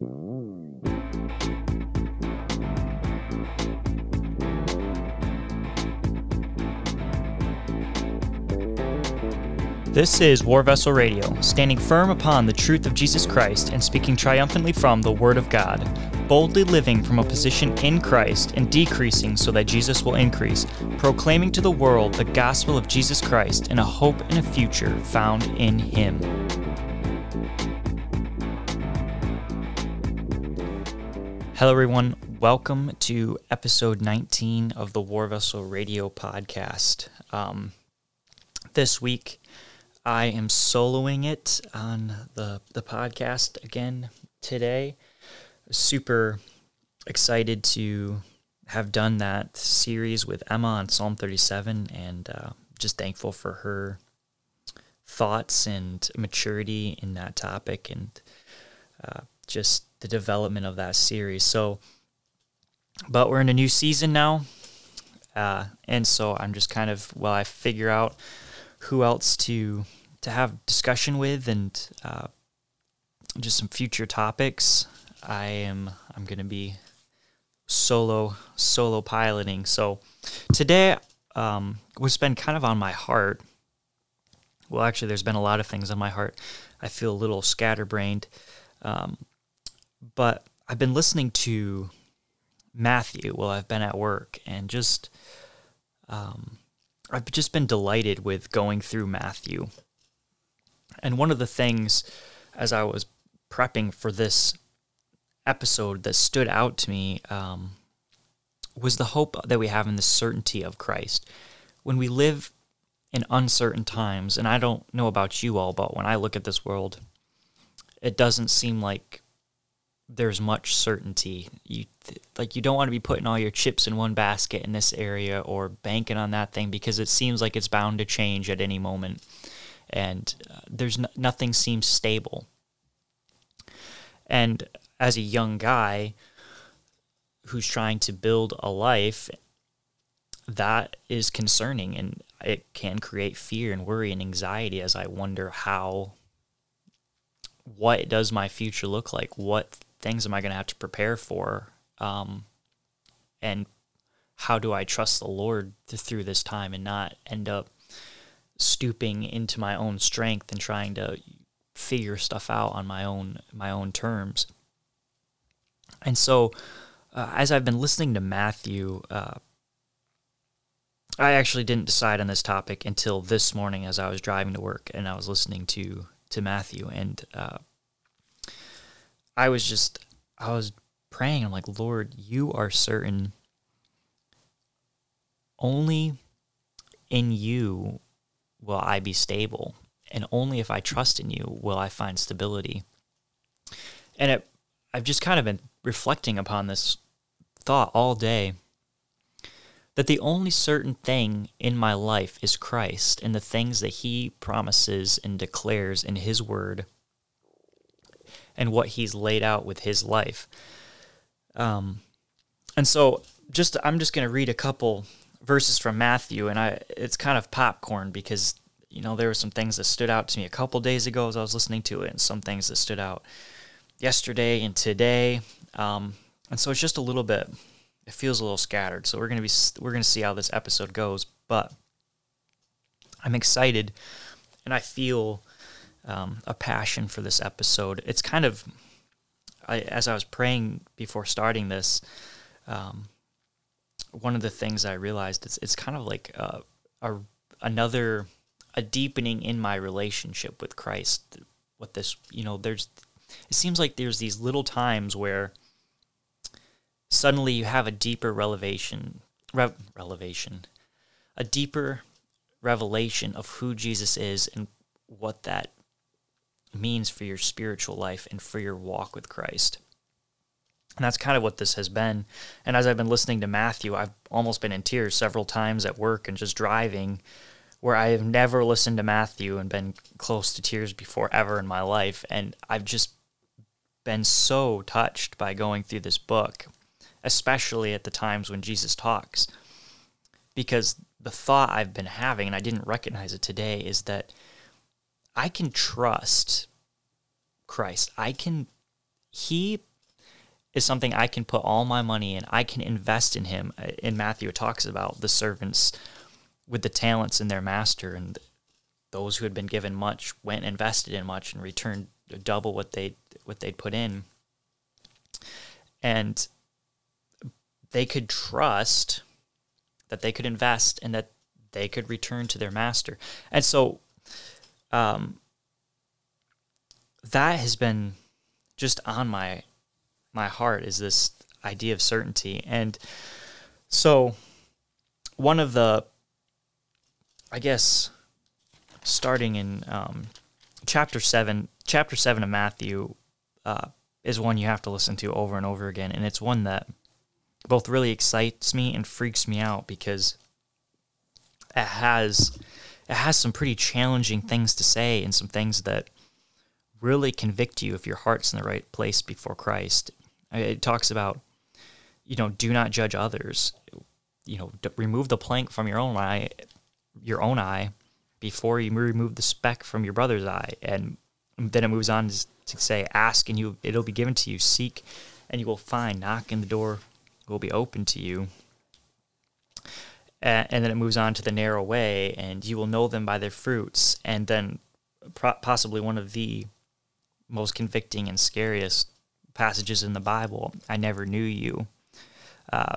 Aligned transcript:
This 0.00 0.08
is 10.22 10.42
War 10.42 10.62
Vessel 10.62 10.94
Radio, 10.94 11.38
standing 11.42 11.76
firm 11.76 12.08
upon 12.08 12.46
the 12.46 12.52
truth 12.54 12.86
of 12.86 12.94
Jesus 12.94 13.26
Christ 13.26 13.74
and 13.74 13.84
speaking 13.84 14.16
triumphantly 14.16 14.72
from 14.72 15.02
the 15.02 15.12
Word 15.12 15.36
of 15.36 15.50
God, 15.50 15.86
boldly 16.26 16.64
living 16.64 17.02
from 17.02 17.18
a 17.18 17.24
position 17.24 17.76
in 17.80 18.00
Christ 18.00 18.54
and 18.56 18.72
decreasing 18.72 19.36
so 19.36 19.52
that 19.52 19.66
Jesus 19.66 20.02
will 20.02 20.14
increase, 20.14 20.66
proclaiming 20.96 21.52
to 21.52 21.60
the 21.60 21.70
world 21.70 22.14
the 22.14 22.24
gospel 22.24 22.78
of 22.78 22.88
Jesus 22.88 23.20
Christ 23.20 23.68
and 23.68 23.78
a 23.78 23.84
hope 23.84 24.18
and 24.30 24.38
a 24.38 24.42
future 24.42 24.98
found 25.00 25.42
in 25.58 25.78
Him. 25.78 26.39
Hello, 31.60 31.72
everyone. 31.72 32.16
Welcome 32.40 32.92
to 33.00 33.36
episode 33.50 34.00
19 34.00 34.72
of 34.72 34.94
the 34.94 35.00
War 35.02 35.26
Vessel 35.26 35.66
Radio 35.66 36.08
podcast. 36.08 37.08
Um, 37.32 37.72
this 38.72 39.02
week, 39.02 39.42
I 40.02 40.24
am 40.24 40.48
soloing 40.48 41.26
it 41.26 41.60
on 41.74 42.14
the 42.34 42.62
the 42.72 42.80
podcast 42.80 43.62
again 43.62 44.08
today. 44.40 44.96
Super 45.70 46.38
excited 47.06 47.62
to 47.64 48.22
have 48.68 48.90
done 48.90 49.18
that 49.18 49.54
series 49.54 50.24
with 50.24 50.42
Emma 50.50 50.68
on 50.68 50.88
Psalm 50.88 51.14
37 51.14 51.88
and 51.94 52.30
uh, 52.30 52.50
just 52.78 52.96
thankful 52.96 53.32
for 53.32 53.52
her 53.52 53.98
thoughts 55.06 55.66
and 55.66 56.08
maturity 56.16 56.98
in 57.02 57.12
that 57.12 57.36
topic 57.36 57.90
and 57.90 58.22
uh, 59.04 59.20
just 59.46 59.84
the 60.00 60.08
development 60.08 60.66
of 60.66 60.76
that 60.76 60.96
series. 60.96 61.44
So, 61.44 61.78
but 63.08 63.30
we're 63.30 63.40
in 63.40 63.48
a 63.48 63.54
new 63.54 63.68
season 63.68 64.12
now. 64.12 64.42
Uh, 65.36 65.66
and 65.86 66.06
so 66.06 66.36
I'm 66.38 66.52
just 66.52 66.70
kind 66.70 66.90
of, 66.90 67.08
while 67.10 67.32
I 67.32 67.44
figure 67.44 67.88
out 67.88 68.16
who 68.80 69.04
else 69.04 69.36
to 69.36 69.84
to 70.22 70.30
have 70.30 70.64
discussion 70.66 71.16
with 71.18 71.48
and 71.48 71.88
uh, 72.04 72.26
just 73.38 73.56
some 73.56 73.68
future 73.68 74.06
topics. 74.06 74.86
I 75.22 75.46
am 75.46 75.90
I'm 76.16 76.26
to 76.26 76.44
be 76.44 76.74
solo 77.66 78.36
solo 78.56 79.00
piloting. 79.00 79.64
So 79.64 80.00
today 80.52 80.96
um, 81.36 81.78
what's 81.96 82.16
been 82.16 82.34
kind 82.34 82.56
of 82.56 82.64
on 82.64 82.78
my 82.78 82.92
heart. 82.92 83.40
Well, 84.68 84.84
actually, 84.84 85.08
there's 85.08 85.24
been 85.24 85.34
a 85.34 85.42
lot 85.42 85.58
of 85.58 85.66
things 85.66 85.90
on 85.90 85.98
my 85.98 86.10
heart. 86.10 86.36
I 86.80 86.88
feel 86.88 87.12
a 87.12 87.12
little 87.12 87.42
scatterbrained, 87.42 88.28
um, 88.82 89.18
but 90.14 90.46
I've 90.68 90.78
been 90.78 90.94
listening 90.94 91.30
to 91.32 91.90
Matthew 92.74 93.32
while 93.32 93.50
I've 93.50 93.68
been 93.68 93.82
at 93.82 93.98
work, 93.98 94.38
and 94.46 94.68
just 94.68 95.10
um, 96.08 96.58
I've 97.10 97.24
just 97.30 97.52
been 97.52 97.66
delighted 97.66 98.24
with 98.24 98.52
going 98.52 98.80
through 98.80 99.06
Matthew. 99.06 99.68
And 101.02 101.18
one 101.18 101.30
of 101.30 101.38
the 101.38 101.46
things 101.46 102.04
as 102.54 102.72
I 102.72 102.82
was 102.82 103.06
prepping 103.50 103.92
for 103.92 104.12
this 104.12 104.54
episode 105.46 106.02
that 106.02 106.14
stood 106.14 106.48
out 106.48 106.76
to 106.78 106.90
me 106.90 107.20
um, 107.30 107.72
was 108.76 108.96
the 108.96 109.04
hope 109.04 109.36
that 109.46 109.58
we 109.58 109.68
have 109.68 109.86
in 109.86 109.96
the 109.96 110.02
certainty 110.02 110.62
of 110.62 110.78
Christ. 110.78 111.28
When 111.82 111.96
we 111.96 112.08
live 112.08 112.52
in 113.12 113.24
uncertain 113.30 113.84
times, 113.84 114.38
and 114.38 114.46
I 114.46 114.58
don't 114.58 114.84
know 114.94 115.06
about 115.06 115.42
you 115.42 115.58
all, 115.58 115.72
but 115.72 115.96
when 115.96 116.06
I 116.06 116.16
look 116.16 116.36
at 116.36 116.44
this 116.44 116.64
world, 116.64 117.00
it 118.00 118.16
doesn't 118.16 118.48
seem 118.48 118.80
like 118.80 119.19
there's 120.12 120.40
much 120.40 120.74
certainty. 120.74 121.48
You 121.64 121.84
like 122.36 122.56
you 122.56 122.62
don't 122.62 122.76
want 122.76 122.88
to 122.88 122.92
be 122.92 122.98
putting 123.00 123.26
all 123.26 123.38
your 123.38 123.50
chips 123.50 123.86
in 123.86 123.96
one 123.96 124.14
basket 124.14 124.62
in 124.64 124.72
this 124.72 124.92
area 124.92 125.40
or 125.40 125.68
banking 125.68 126.16
on 126.16 126.32
that 126.32 126.52
thing 126.52 126.70
because 126.70 126.98
it 126.98 127.08
seems 127.08 127.40
like 127.40 127.56
it's 127.56 127.68
bound 127.68 127.98
to 127.98 128.04
change 128.04 128.50
at 128.50 128.60
any 128.60 128.78
moment, 128.78 129.22
and 129.90 130.34
uh, 130.50 130.60
there's 130.68 130.98
no, 130.98 131.08
nothing 131.16 131.52
seems 131.52 131.86
stable. 131.86 132.46
And 134.26 134.64
as 134.98 135.16
a 135.16 135.22
young 135.22 135.58
guy 135.58 136.14
who's 137.46 137.66
trying 137.66 137.98
to 138.00 138.12
build 138.12 138.54
a 138.60 138.70
life, 138.70 139.30
that 140.46 140.96
is 141.08 141.30
concerning, 141.30 141.96
and 141.96 142.22
it 142.44 142.72
can 142.74 142.98
create 142.98 143.36
fear 143.36 143.72
and 143.72 143.86
worry 143.86 144.10
and 144.12 144.20
anxiety 144.20 144.80
as 144.82 144.96
I 144.96 145.06
wonder 145.06 145.50
how. 145.50 146.12
What 147.76 148.08
does 148.08 148.32
my 148.32 148.48
future 148.48 148.88
look 148.88 149.12
like? 149.12 149.38
What 149.38 149.76
things 150.00 150.26
am 150.26 150.34
I 150.34 150.40
going 150.40 150.50
to 150.50 150.56
have 150.56 150.66
to 150.66 150.76
prepare 150.76 151.16
for? 151.16 151.68
Um, 151.98 152.44
and 153.42 153.66
how 154.36 154.58
do 154.58 154.72
I 154.72 154.84
trust 154.84 155.20
the 155.20 155.28
Lord 155.28 155.72
through 155.86 156.24
this 156.24 156.42
time 156.42 156.72
and 156.72 156.82
not 156.82 157.16
end 157.26 157.48
up 157.48 157.68
stooping 158.58 159.22
into 159.22 159.60
my 159.60 159.74
own 159.74 159.98
strength 159.98 160.50
and 160.50 160.60
trying 160.60 160.94
to 160.94 161.18
figure 161.74 162.16
stuff 162.16 162.50
out 162.50 162.72
on 162.72 162.86
my 162.86 163.04
own 163.04 163.38
my 163.52 163.70
own 163.70 163.92
terms? 163.92 164.46
And 166.02 166.16
so, 166.16 166.52
uh, 167.12 167.32
as 167.34 167.52
I've 167.52 167.64
been 167.64 167.80
listening 167.80 168.14
to 168.14 168.20
Matthew, 168.20 169.02
uh, 169.10 169.34
I 171.18 171.32
actually 171.32 171.64
didn't 171.64 171.86
decide 171.86 172.20
on 172.20 172.28
this 172.28 172.42
topic 172.42 172.86
until 172.86 173.20
this 173.20 173.54
morning 173.54 173.84
as 173.84 173.98
I 173.98 174.08
was 174.08 174.22
driving 174.22 174.54
to 174.54 174.60
work 174.60 174.90
and 174.94 175.06
I 175.06 175.16
was 175.16 175.28
listening 175.28 175.66
to 175.66 176.06
to 176.30 176.40
Matthew 176.40 176.88
and 176.88 177.22
uh, 177.34 177.58
I 179.36 179.48
was 179.48 179.66
just, 179.66 180.04
I 180.38 180.52
was 180.52 180.72
praying. 181.10 181.44
I'm 181.44 181.52
like, 181.52 181.78
Lord, 181.78 182.14
you 182.16 182.52
are 182.52 182.70
certain. 182.70 183.32
Only 185.58 186.14
in 187.10 187.32
you 187.32 188.00
will 188.60 188.80
I 188.80 189.00
be 189.00 189.12
stable. 189.12 189.74
And 190.10 190.26
only 190.32 190.60
if 190.60 190.70
I 190.70 190.80
trust 190.80 191.20
in 191.20 191.30
you 191.30 191.58
will 191.60 191.78
I 191.78 191.88
find 191.88 192.18
stability. 192.18 192.84
And 194.18 194.30
it, 194.30 194.48
I've 194.92 195.04
just 195.04 195.22
kind 195.22 195.38
of 195.38 195.44
been 195.44 195.60
reflecting 195.84 196.38
upon 196.38 196.66
this 196.66 196.98
thought 197.64 197.90
all 197.94 198.14
day 198.14 198.54
that 199.96 200.06
the 200.06 200.20
only 200.20 200.50
certain 200.50 200.94
thing 200.94 201.48
in 201.58 201.76
my 201.76 201.92
life 201.94 202.38
is 202.42 202.56
Christ 202.56 203.20
and 203.22 203.34
the 203.34 203.40
things 203.40 203.80
that 203.80 203.88
he 203.88 204.30
promises 204.40 205.18
and 205.22 205.38
declares 205.38 206.02
in 206.02 206.16
his 206.16 206.42
word 206.42 206.86
and 208.60 208.70
what 208.70 208.88
he's 208.88 209.14
laid 209.14 209.42
out 209.42 209.64
with 209.64 209.80
his 209.80 210.04
life. 210.04 210.46
Um, 211.56 212.00
and 212.76 212.86
so 212.86 213.22
just 213.50 213.76
I'm 213.82 213.98
just 213.98 214.12
going 214.12 214.28
to 214.28 214.32
read 214.32 214.50
a 214.50 214.54
couple 214.54 215.06
verses 215.42 215.78
from 215.78 215.98
Matthew, 215.98 216.46
and 216.46 216.58
I 216.58 216.78
it's 216.96 217.16
kind 217.16 217.38
of 217.38 217.50
popcorn 217.50 218.12
because 218.12 218.54
you 218.90 219.00
know 219.00 219.16
there 219.16 219.28
were 219.28 219.34
some 219.34 219.50
things 219.50 219.78
that 219.78 219.84
stood 219.84 220.10
out 220.10 220.28
to 220.28 220.38
me 220.38 220.44
a 220.44 220.50
couple 220.50 220.78
days 220.80 221.06
ago 221.06 221.26
as 221.26 221.36
I 221.36 221.40
was 221.40 221.54
listening 221.54 221.82
to 221.82 222.02
it, 222.02 222.10
and 222.10 222.20
some 222.20 222.42
things 222.42 222.68
that 222.68 222.76
stood 222.76 223.00
out 223.00 223.24
yesterday 223.98 224.62
and 224.62 224.76
today. 224.76 225.40
Um, 225.74 226.12
and 226.50 226.60
so 226.60 226.70
it's 226.70 226.80
just 226.80 226.98
a 226.98 227.02
little 227.02 227.24
bit. 227.24 227.48
It 228.06 228.12
feels 228.12 228.40
a 228.40 228.44
little 228.44 228.58
scattered. 228.58 229.06
So 229.06 229.18
we're 229.18 229.28
gonna 229.28 229.42
be 229.42 229.50
we're 229.80 229.92
gonna 229.92 230.04
see 230.04 230.20
how 230.20 230.34
this 230.34 230.50
episode 230.52 230.92
goes, 230.92 231.24
but 231.48 231.72
I'm 233.24 233.34
excited, 233.34 233.92
and 234.66 234.74
I 234.74 234.80
feel 234.80 235.42
um, 236.04 236.38
a 236.46 236.54
passion 236.54 237.08
for 237.08 237.20
this 237.22 237.40
episode. 237.40 238.02
It's 238.06 238.22
kind 238.22 238.44
of, 238.44 238.64
I, 239.66 239.80
as 239.80 240.08
I 240.08 240.14
was 240.14 240.24
praying 240.24 240.82
before 240.96 241.24
starting 241.24 241.68
this, 241.68 242.00
um, 242.66 243.04
one 244.12 244.34
of 244.34 244.42
the 244.42 244.50
things 244.50 244.84
I 244.84 244.94
realized 244.94 245.46
it's 245.46 245.58
it's 245.62 245.76
kind 245.76 245.96
of 245.96 246.04
like 246.04 246.30
a, 246.34 246.62
a 247.02 247.18
another 247.62 248.26
a 248.74 248.82
deepening 248.82 249.42
in 249.42 249.60
my 249.60 249.74
relationship 249.74 250.60
with 250.60 250.76
Christ. 250.76 251.38
What 251.78 251.94
this, 251.94 252.16
you 252.30 252.44
know, 252.44 252.56
there's 252.56 252.88
it 253.48 253.54
seems 253.54 253.78
like 253.78 253.96
there's 253.96 254.18
these 254.18 254.40
little 254.40 254.64
times 254.64 255.14
where 255.16 255.52
suddenly 257.08 257.52
you 257.52 257.64
have 257.64 257.86
a 257.86 257.92
deeper 257.92 258.32
revelation, 258.32 259.20
re- 259.52 259.74
revelation, 259.96 260.64
a 261.36 261.44
deeper 261.44 262.00
revelation 262.62 263.34
of 263.34 263.48
who 263.56 263.74
Jesus 263.74 264.16
is 264.16 264.48
and 264.48 264.66
what 265.06 265.44
that 265.44 265.72
means 266.74 267.10
for 267.10 267.24
your 267.24 267.36
spiritual 267.36 267.96
life 267.96 268.26
and 268.30 268.40
for 268.40 268.58
your 268.58 268.76
walk 268.76 269.14
with 269.14 269.28
Christ. 269.28 269.78
And 270.96 271.04
that's 271.04 271.16
kind 271.16 271.36
of 271.36 271.42
what 271.42 271.56
this 271.56 271.74
has 271.74 271.88
been. 271.88 272.26
And 272.66 272.76
as 272.76 272.86
I've 272.86 272.96
been 272.96 273.08
listening 273.08 273.40
to 273.40 273.46
Matthew, 273.46 273.94
I've 273.94 274.10
almost 274.30 274.60
been 274.60 274.72
in 274.72 274.82
tears 274.82 275.14
several 275.14 275.44
times 275.44 275.86
at 275.86 275.98
work 275.98 276.28
and 276.28 276.36
just 276.36 276.56
driving, 276.56 277.22
where 277.80 277.96
I 277.96 278.08
have 278.08 278.24
never 278.24 278.64
listened 278.64 278.98
to 278.98 279.02
Matthew 279.02 279.58
and 279.58 279.70
been 279.70 279.94
close 280.18 280.52
to 280.52 280.62
tears 280.62 280.92
before 280.92 281.32
ever 281.32 281.58
in 281.58 281.66
my 281.66 281.80
life. 281.80 282.24
And 282.28 282.54
I've 282.68 282.84
just 282.84 283.14
been 284.04 284.24
so 284.24 284.82
touched 284.82 285.38
by 285.38 285.54
going 285.54 285.82
through 285.82 286.00
this 286.00 286.18
book, 286.18 286.66
especially 287.24 287.94
at 287.94 288.04
the 288.04 288.10
times 288.10 288.50
when 288.50 288.60
Jesus 288.60 288.94
talks. 288.94 289.46
Because 290.54 290.96
the 291.20 291.30
thought 291.30 291.70
I've 291.70 291.94
been 291.94 292.06
having, 292.06 292.48
and 292.48 292.56
I 292.56 292.60
didn't 292.60 292.86
recognize 292.86 293.32
it 293.32 293.42
today, 293.42 293.80
is 293.80 294.02
that 294.02 294.32
I 295.34 295.48
can 295.48 295.70
trust 295.70 296.66
Christ. 297.66 298.10
I 298.16 298.32
can, 298.32 298.66
He 299.30 299.80
is 300.72 300.84
something 300.84 301.12
I 301.12 301.26
can 301.26 301.44
put 301.44 301.62
all 301.64 301.84
my 301.84 302.02
money 302.02 302.36
in. 302.36 302.44
I 302.48 302.64
can 302.64 302.80
invest 302.80 303.36
in 303.36 303.46
him. 303.46 303.72
Uh, 303.76 303.88
in 304.02 304.16
Matthew, 304.16 304.48
it 304.48 304.54
talks 304.54 304.84
about 304.84 305.20
the 305.20 305.28
servants 305.28 305.92
with 306.66 306.82
the 306.82 306.88
talents 306.88 307.40
in 307.40 307.48
their 307.48 307.60
master, 307.60 308.14
and 308.14 308.38
those 309.10 309.36
who 309.36 309.44
had 309.44 309.54
been 309.54 309.66
given 309.66 309.94
much 309.94 310.32
went 310.42 310.64
invested 310.64 311.14
in 311.14 311.26
much 311.26 311.52
and 311.52 311.62
returned 311.62 312.06
double 312.44 312.74
what 312.74 312.92
they 312.92 313.16
what 313.44 313.60
they'd 313.60 313.78
put 313.78 313.94
in. 313.94 314.24
And 316.02 316.46
they 317.90 318.06
could 318.06 318.28
trust 318.28 319.22
that 320.08 320.20
they 320.22 320.32
could 320.32 320.46
invest 320.46 321.00
and 321.02 321.14
that 321.14 321.32
they 321.72 321.88
could 321.88 322.08
return 322.08 322.46
to 322.48 322.58
their 322.58 322.70
master. 322.70 323.18
And 323.50 323.64
so 323.64 324.00
um, 324.92 325.38
that 327.30 327.58
has 327.60 327.76
been 327.76 328.14
just 328.76 329.00
on 329.04 329.28
my 329.28 329.62
my 330.32 330.48
heart 330.48 330.84
is 330.84 330.98
this 330.98 331.32
idea 331.64 331.92
of 331.92 332.00
certainty. 332.00 332.62
And 332.66 332.98
so 333.88 334.34
one 335.36 335.60
of 335.60 335.72
the 335.72 336.04
I 337.52 337.58
guess 337.58 338.10
starting 339.02 339.56
in 339.56 339.82
um, 339.88 340.22
chapter 340.86 341.20
seven, 341.20 341.68
chapter 341.86 342.16
seven 342.16 342.42
of 342.42 342.48
Matthew 342.48 343.14
uh, 343.64 343.88
is 344.22 344.38
one 344.38 344.58
you 344.58 344.66
have 344.66 344.82
to 344.82 344.90
listen 344.90 345.16
to 345.16 345.32
over 345.32 345.56
and 345.56 345.66
over 345.66 345.88
again, 345.88 346.12
and 346.12 346.24
it's 346.24 346.40
one 346.40 346.64
that 346.64 346.86
both 347.68 347.88
really 347.88 348.10
excites 348.10 348.72
me 348.72 348.94
and 348.94 349.06
freaks 349.06 349.46
me 349.48 349.58
out 349.58 349.86
because 349.86 350.36
it 351.76 351.84
has 351.84 352.58
it 353.10 353.16
has 353.16 353.36
some 353.36 353.50
pretty 353.50 353.74
challenging 353.74 354.40
things 354.40 354.72
to 354.76 354.84
say 354.84 355.24
and 355.24 355.34
some 355.34 355.48
things 355.48 355.82
that 355.82 356.08
really 357.00 357.32
convict 357.32 357.82
you 357.82 357.94
if 357.94 358.06
your 358.06 358.14
heart's 358.14 358.52
in 358.52 358.60
the 358.60 358.64
right 358.64 358.90
place 358.92 359.20
before 359.20 359.56
Christ. 359.56 360.12
It 360.52 360.80
talks 360.80 361.10
about, 361.10 361.40
you 362.24 362.36
know, 362.36 362.50
do 362.50 362.72
not 362.72 362.92
judge 362.92 363.16
others. 363.16 363.72
You 364.44 364.58
know, 364.58 364.72
remove 364.96 365.28
the 365.28 365.36
plank 365.36 365.72
from 365.72 365.88
your 365.88 365.98
own 365.98 366.16
eye, 366.16 366.50
your 367.20 367.42
own 367.42 367.58
eye, 367.58 367.90
before 368.38 368.78
you 368.78 368.92
remove 368.92 369.34
the 369.34 369.42
speck 369.42 369.82
from 369.82 370.04
your 370.04 370.12
brother's 370.12 370.46
eye. 370.46 370.74
And 370.80 371.16
then 371.58 371.82
it 371.82 371.88
moves 371.88 372.08
on 372.08 372.28
to 372.28 372.78
say, 372.78 373.08
ask 373.12 373.48
and 373.48 373.58
you 373.58 373.76
it'll 373.82 374.04
be 374.04 374.12
given 374.12 374.34
to 374.34 374.50
you. 374.50 374.60
Seek 374.60 375.02
and 375.48 375.60
you 375.60 375.66
will 375.66 375.76
find. 375.76 376.20
Knock 376.20 376.52
and 376.52 376.62
the 376.62 376.68
door 376.68 377.00
will 377.48 377.58
be 377.58 377.72
open 377.72 378.04
to 378.04 378.20
you. 378.20 378.48
And 380.42 380.84
then 380.84 380.90
it 380.90 380.96
moves 380.96 381.16
on 381.16 381.34
to 381.34 381.42
the 381.42 381.52
narrow 381.52 381.82
way, 381.82 382.32
and 382.34 382.64
you 382.64 382.76
will 382.76 382.86
know 382.86 383.08
them 383.08 383.26
by 383.26 383.38
their 383.38 383.50
fruits. 383.50 384.18
And 384.24 384.46
then 384.46 384.78
possibly 385.34 386.00
one 386.00 386.18
of 386.18 386.32
the 386.32 386.66
most 387.48 387.74
convicting 387.74 388.28
and 388.28 388.38
scariest 388.38 389.10
passages 389.54 390.02
in 390.02 390.12
the 390.12 390.20
Bible. 390.20 390.74
I 390.88 390.96
never 390.96 391.26
knew 391.26 391.42
you. 391.42 391.86
Uh, 392.72 392.96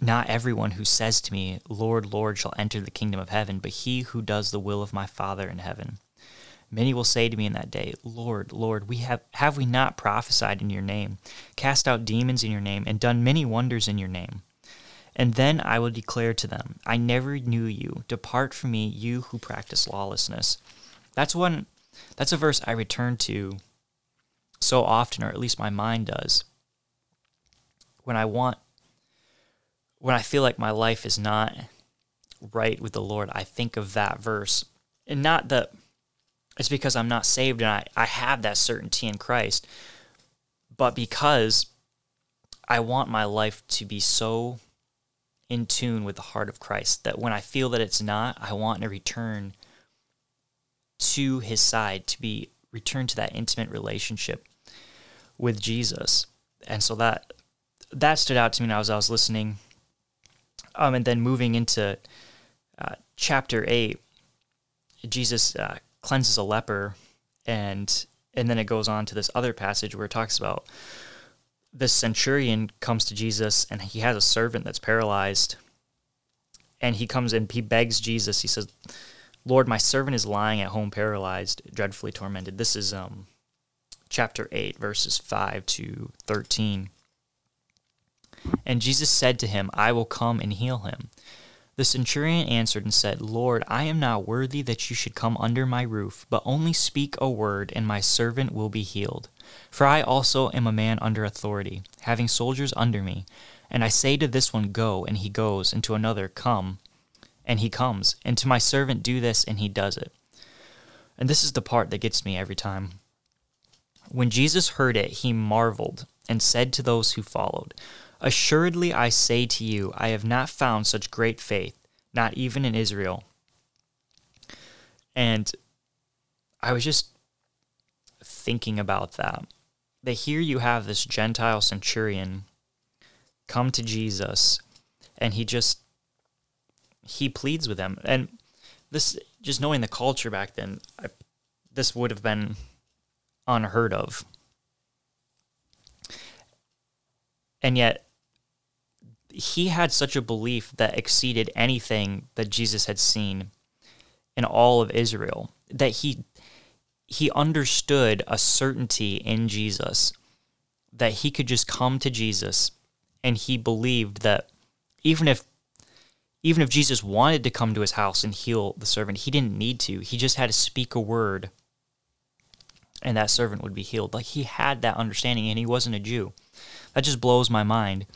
not 0.00 0.28
everyone 0.28 0.72
who 0.72 0.84
says 0.84 1.20
to 1.22 1.32
me, 1.32 1.60
Lord, 1.68 2.06
Lord, 2.06 2.38
shall 2.38 2.54
enter 2.56 2.80
the 2.80 2.90
kingdom 2.90 3.20
of 3.20 3.28
heaven, 3.28 3.58
but 3.58 3.72
he 3.72 4.02
who 4.02 4.22
does 4.22 4.50
the 4.50 4.60
will 4.60 4.82
of 4.82 4.92
my 4.92 5.06
Father 5.06 5.48
in 5.48 5.58
heaven. 5.58 5.98
Many 6.70 6.92
will 6.92 7.04
say 7.04 7.28
to 7.28 7.36
me 7.36 7.46
in 7.46 7.54
that 7.54 7.70
day, 7.70 7.94
Lord, 8.04 8.52
Lord, 8.52 8.88
we 8.88 8.98
have 8.98 9.22
have 9.34 9.56
we 9.56 9.64
not 9.64 9.96
prophesied 9.96 10.60
in 10.60 10.70
your 10.70 10.82
name, 10.82 11.18
cast 11.56 11.88
out 11.88 12.04
demons 12.04 12.44
in 12.44 12.52
your 12.52 12.60
name, 12.60 12.84
and 12.86 13.00
done 13.00 13.24
many 13.24 13.44
wonders 13.44 13.88
in 13.88 13.98
your 13.98 14.08
name? 14.08 14.42
And 15.18 15.34
then 15.34 15.60
I 15.64 15.80
will 15.80 15.90
declare 15.90 16.32
to 16.32 16.46
them, 16.46 16.78
I 16.86 16.96
never 16.96 17.38
knew 17.40 17.64
you. 17.64 18.04
Depart 18.06 18.54
from 18.54 18.70
me, 18.70 18.86
you 18.86 19.22
who 19.22 19.38
practice 19.38 19.88
lawlessness. 19.88 20.58
That's 21.14 21.34
one 21.34 21.66
that's 22.16 22.32
a 22.32 22.36
verse 22.36 22.60
I 22.64 22.70
return 22.70 23.16
to 23.18 23.56
so 24.60 24.84
often, 24.84 25.24
or 25.24 25.28
at 25.28 25.38
least 25.38 25.58
my 25.58 25.70
mind 25.70 26.06
does. 26.06 26.44
When 28.04 28.16
I 28.16 28.24
want 28.24 28.58
when 29.98 30.14
I 30.14 30.22
feel 30.22 30.42
like 30.42 30.60
my 30.60 30.70
life 30.70 31.04
is 31.04 31.18
not 31.18 31.56
right 32.52 32.80
with 32.80 32.92
the 32.92 33.02
Lord, 33.02 33.28
I 33.32 33.42
think 33.42 33.76
of 33.76 33.94
that 33.94 34.20
verse. 34.20 34.64
And 35.08 35.20
not 35.20 35.48
that 35.48 35.72
it's 36.56 36.68
because 36.68 36.94
I'm 36.94 37.08
not 37.08 37.26
saved 37.26 37.60
and 37.60 37.70
I, 37.70 37.84
I 37.96 38.04
have 38.04 38.42
that 38.42 38.56
certainty 38.56 39.08
in 39.08 39.18
Christ, 39.18 39.66
but 40.76 40.94
because 40.94 41.66
I 42.68 42.78
want 42.78 43.10
my 43.10 43.24
life 43.24 43.66
to 43.68 43.84
be 43.84 43.98
so 43.98 44.60
in 45.48 45.66
tune 45.66 46.04
with 46.04 46.16
the 46.16 46.22
heart 46.22 46.48
of 46.48 46.60
Christ 46.60 47.04
that 47.04 47.18
when 47.18 47.32
I 47.32 47.40
feel 47.40 47.68
that 47.70 47.80
it's 47.80 48.02
not, 48.02 48.36
I 48.40 48.52
want 48.52 48.82
to 48.82 48.88
return 48.88 49.54
to 50.98 51.40
his 51.40 51.60
side, 51.60 52.06
to 52.08 52.20
be 52.20 52.50
returned 52.72 53.08
to 53.10 53.16
that 53.16 53.34
intimate 53.34 53.70
relationship 53.70 54.46
with 55.38 55.60
Jesus. 55.60 56.26
And 56.66 56.82
so 56.82 56.94
that 56.96 57.32
that 57.92 58.18
stood 58.18 58.36
out 58.36 58.52
to 58.54 58.62
me 58.62 58.72
as 58.72 58.90
I 58.90 58.96
was 58.96 59.08
listening. 59.08 59.56
Um, 60.74 60.94
and 60.94 61.04
then 61.04 61.20
moving 61.20 61.54
into 61.54 61.98
uh, 62.78 62.94
chapter 63.16 63.64
eight, 63.66 64.00
Jesus 65.08 65.56
uh, 65.56 65.78
cleanses 66.02 66.36
a 66.36 66.42
leper, 66.42 66.94
and 67.46 68.06
and 68.34 68.50
then 68.50 68.58
it 68.58 68.64
goes 68.64 68.86
on 68.88 69.06
to 69.06 69.14
this 69.14 69.30
other 69.34 69.52
passage 69.52 69.94
where 69.94 70.04
it 70.04 70.10
talks 70.10 70.38
about 70.38 70.66
this 71.72 71.92
centurion 71.92 72.70
comes 72.80 73.04
to 73.06 73.14
Jesus 73.14 73.66
and 73.70 73.82
he 73.82 74.00
has 74.00 74.16
a 74.16 74.20
servant 74.20 74.64
that's 74.64 74.78
paralyzed, 74.78 75.56
and 76.80 76.96
he 76.96 77.06
comes 77.06 77.32
and 77.32 77.50
he 77.50 77.60
begs 77.60 78.00
Jesus. 78.00 78.42
He 78.42 78.48
says, 78.48 78.68
"Lord, 79.44 79.68
my 79.68 79.78
servant 79.78 80.14
is 80.14 80.26
lying 80.26 80.60
at 80.60 80.68
home 80.68 80.90
paralyzed, 80.90 81.62
dreadfully 81.72 82.12
tormented." 82.12 82.58
This 82.58 82.76
is 82.76 82.92
um 82.94 83.26
chapter 84.08 84.48
8 84.52 84.78
verses 84.78 85.18
5 85.18 85.66
to 85.66 86.12
13. 86.26 86.90
And 88.64 88.80
Jesus 88.80 89.10
said 89.10 89.38
to 89.40 89.46
him, 89.46 89.70
I 89.74 89.92
will 89.92 90.04
come 90.04 90.40
and 90.40 90.52
heal 90.52 90.78
him. 90.78 91.10
The 91.78 91.84
centurion 91.84 92.48
answered 92.48 92.82
and 92.82 92.92
said, 92.92 93.20
Lord, 93.20 93.62
I 93.68 93.84
am 93.84 94.00
not 94.00 94.26
worthy 94.26 94.62
that 94.62 94.90
you 94.90 94.96
should 94.96 95.14
come 95.14 95.36
under 95.38 95.64
my 95.64 95.82
roof, 95.82 96.26
but 96.28 96.42
only 96.44 96.72
speak 96.72 97.14
a 97.20 97.30
word, 97.30 97.72
and 97.76 97.86
my 97.86 98.00
servant 98.00 98.50
will 98.50 98.68
be 98.68 98.82
healed. 98.82 99.28
For 99.70 99.86
I 99.86 100.02
also 100.02 100.50
am 100.50 100.66
a 100.66 100.72
man 100.72 100.98
under 101.00 101.24
authority, 101.24 101.84
having 102.00 102.26
soldiers 102.26 102.74
under 102.76 103.00
me. 103.00 103.26
And 103.70 103.84
I 103.84 103.90
say 103.90 104.16
to 104.16 104.26
this 104.26 104.52
one, 104.52 104.72
Go, 104.72 105.04
and 105.04 105.18
he 105.18 105.28
goes, 105.28 105.72
and 105.72 105.84
to 105.84 105.94
another, 105.94 106.26
Come, 106.26 106.80
and 107.44 107.60
he 107.60 107.70
comes, 107.70 108.16
and 108.24 108.36
to 108.38 108.48
my 108.48 108.58
servant, 108.58 109.04
Do 109.04 109.20
this, 109.20 109.44
and 109.44 109.60
he 109.60 109.68
does 109.68 109.96
it. 109.96 110.10
And 111.16 111.30
this 111.30 111.44
is 111.44 111.52
the 111.52 111.62
part 111.62 111.90
that 111.90 112.00
gets 112.00 112.24
me 112.24 112.36
every 112.36 112.56
time. 112.56 112.98
When 114.10 114.30
Jesus 114.30 114.70
heard 114.70 114.96
it, 114.96 115.10
he 115.22 115.32
marveled, 115.32 116.06
and 116.28 116.42
said 116.42 116.72
to 116.72 116.82
those 116.82 117.12
who 117.12 117.22
followed, 117.22 117.72
Assuredly, 118.20 118.92
I 118.92 119.10
say 119.10 119.46
to 119.46 119.64
you, 119.64 119.92
I 119.96 120.08
have 120.08 120.24
not 120.24 120.50
found 120.50 120.86
such 120.86 121.10
great 121.10 121.40
faith, 121.40 121.78
not 122.12 122.34
even 122.34 122.64
in 122.64 122.74
Israel. 122.74 123.24
And 125.14 125.50
I 126.60 126.72
was 126.72 126.84
just 126.84 127.08
thinking 128.22 128.78
about 128.78 129.12
that. 129.12 129.44
That 130.02 130.12
here 130.12 130.40
you 130.40 130.58
have 130.58 130.86
this 130.86 131.04
Gentile 131.04 131.60
centurion 131.60 132.44
come 133.46 133.70
to 133.70 133.82
Jesus, 133.82 134.60
and 135.16 135.34
he 135.34 135.44
just 135.44 135.80
he 137.02 137.28
pleads 137.28 137.68
with 137.68 137.78
him. 137.78 137.98
And 138.04 138.28
this, 138.90 139.18
just 139.40 139.60
knowing 139.60 139.80
the 139.80 139.88
culture 139.88 140.30
back 140.30 140.54
then, 140.54 140.80
I, 140.98 141.06
this 141.72 141.94
would 141.94 142.10
have 142.10 142.22
been 142.22 142.56
unheard 143.46 143.92
of. 143.92 144.24
And 147.62 147.76
yet, 147.76 148.07
he 149.38 149.68
had 149.68 149.92
such 149.92 150.16
a 150.16 150.20
belief 150.20 150.72
that 150.76 150.98
exceeded 150.98 151.48
anything 151.54 152.26
that 152.34 152.50
Jesus 152.50 152.86
had 152.86 152.98
seen 152.98 153.52
in 154.36 154.44
all 154.44 154.82
of 154.82 154.90
Israel 154.90 155.52
that 155.70 155.88
he 155.88 156.24
he 157.06 157.30
understood 157.30 158.22
a 158.26 158.36
certainty 158.36 159.16
in 159.16 159.46
Jesus 159.46 160.12
that 160.92 161.12
he 161.12 161.30
could 161.30 161.46
just 161.46 161.68
come 161.68 162.00
to 162.00 162.10
Jesus 162.10 162.72
and 163.22 163.36
he 163.36 163.56
believed 163.56 164.22
that 164.22 164.50
even 165.04 165.28
if 165.28 165.44
even 166.42 166.60
if 166.60 166.68
Jesus 166.68 167.02
wanted 167.02 167.44
to 167.44 167.50
come 167.50 167.74
to 167.74 167.80
his 167.80 167.92
house 167.92 168.24
and 168.24 168.34
heal 168.34 168.74
the 168.76 168.86
servant 168.86 169.18
he 169.18 169.30
didn't 169.30 169.56
need 169.56 169.78
to. 169.80 170.00
He 170.00 170.16
just 170.16 170.36
had 170.36 170.48
to 170.48 170.52
speak 170.52 170.96
a 170.96 171.00
word 171.00 171.50
and 173.02 173.16
that 173.16 173.30
servant 173.30 173.62
would 173.62 173.74
be 173.74 173.82
healed. 173.82 174.14
Like 174.14 174.26
he 174.26 174.42
had 174.42 174.82
that 174.82 174.96
understanding 174.96 175.48
and 175.48 175.58
he 175.60 175.66
wasn't 175.66 175.94
a 175.94 176.00
Jew. 176.00 176.32
That 176.94 177.04
just 177.04 177.20
blows 177.20 177.48
my 177.48 177.62
mind 177.62 178.06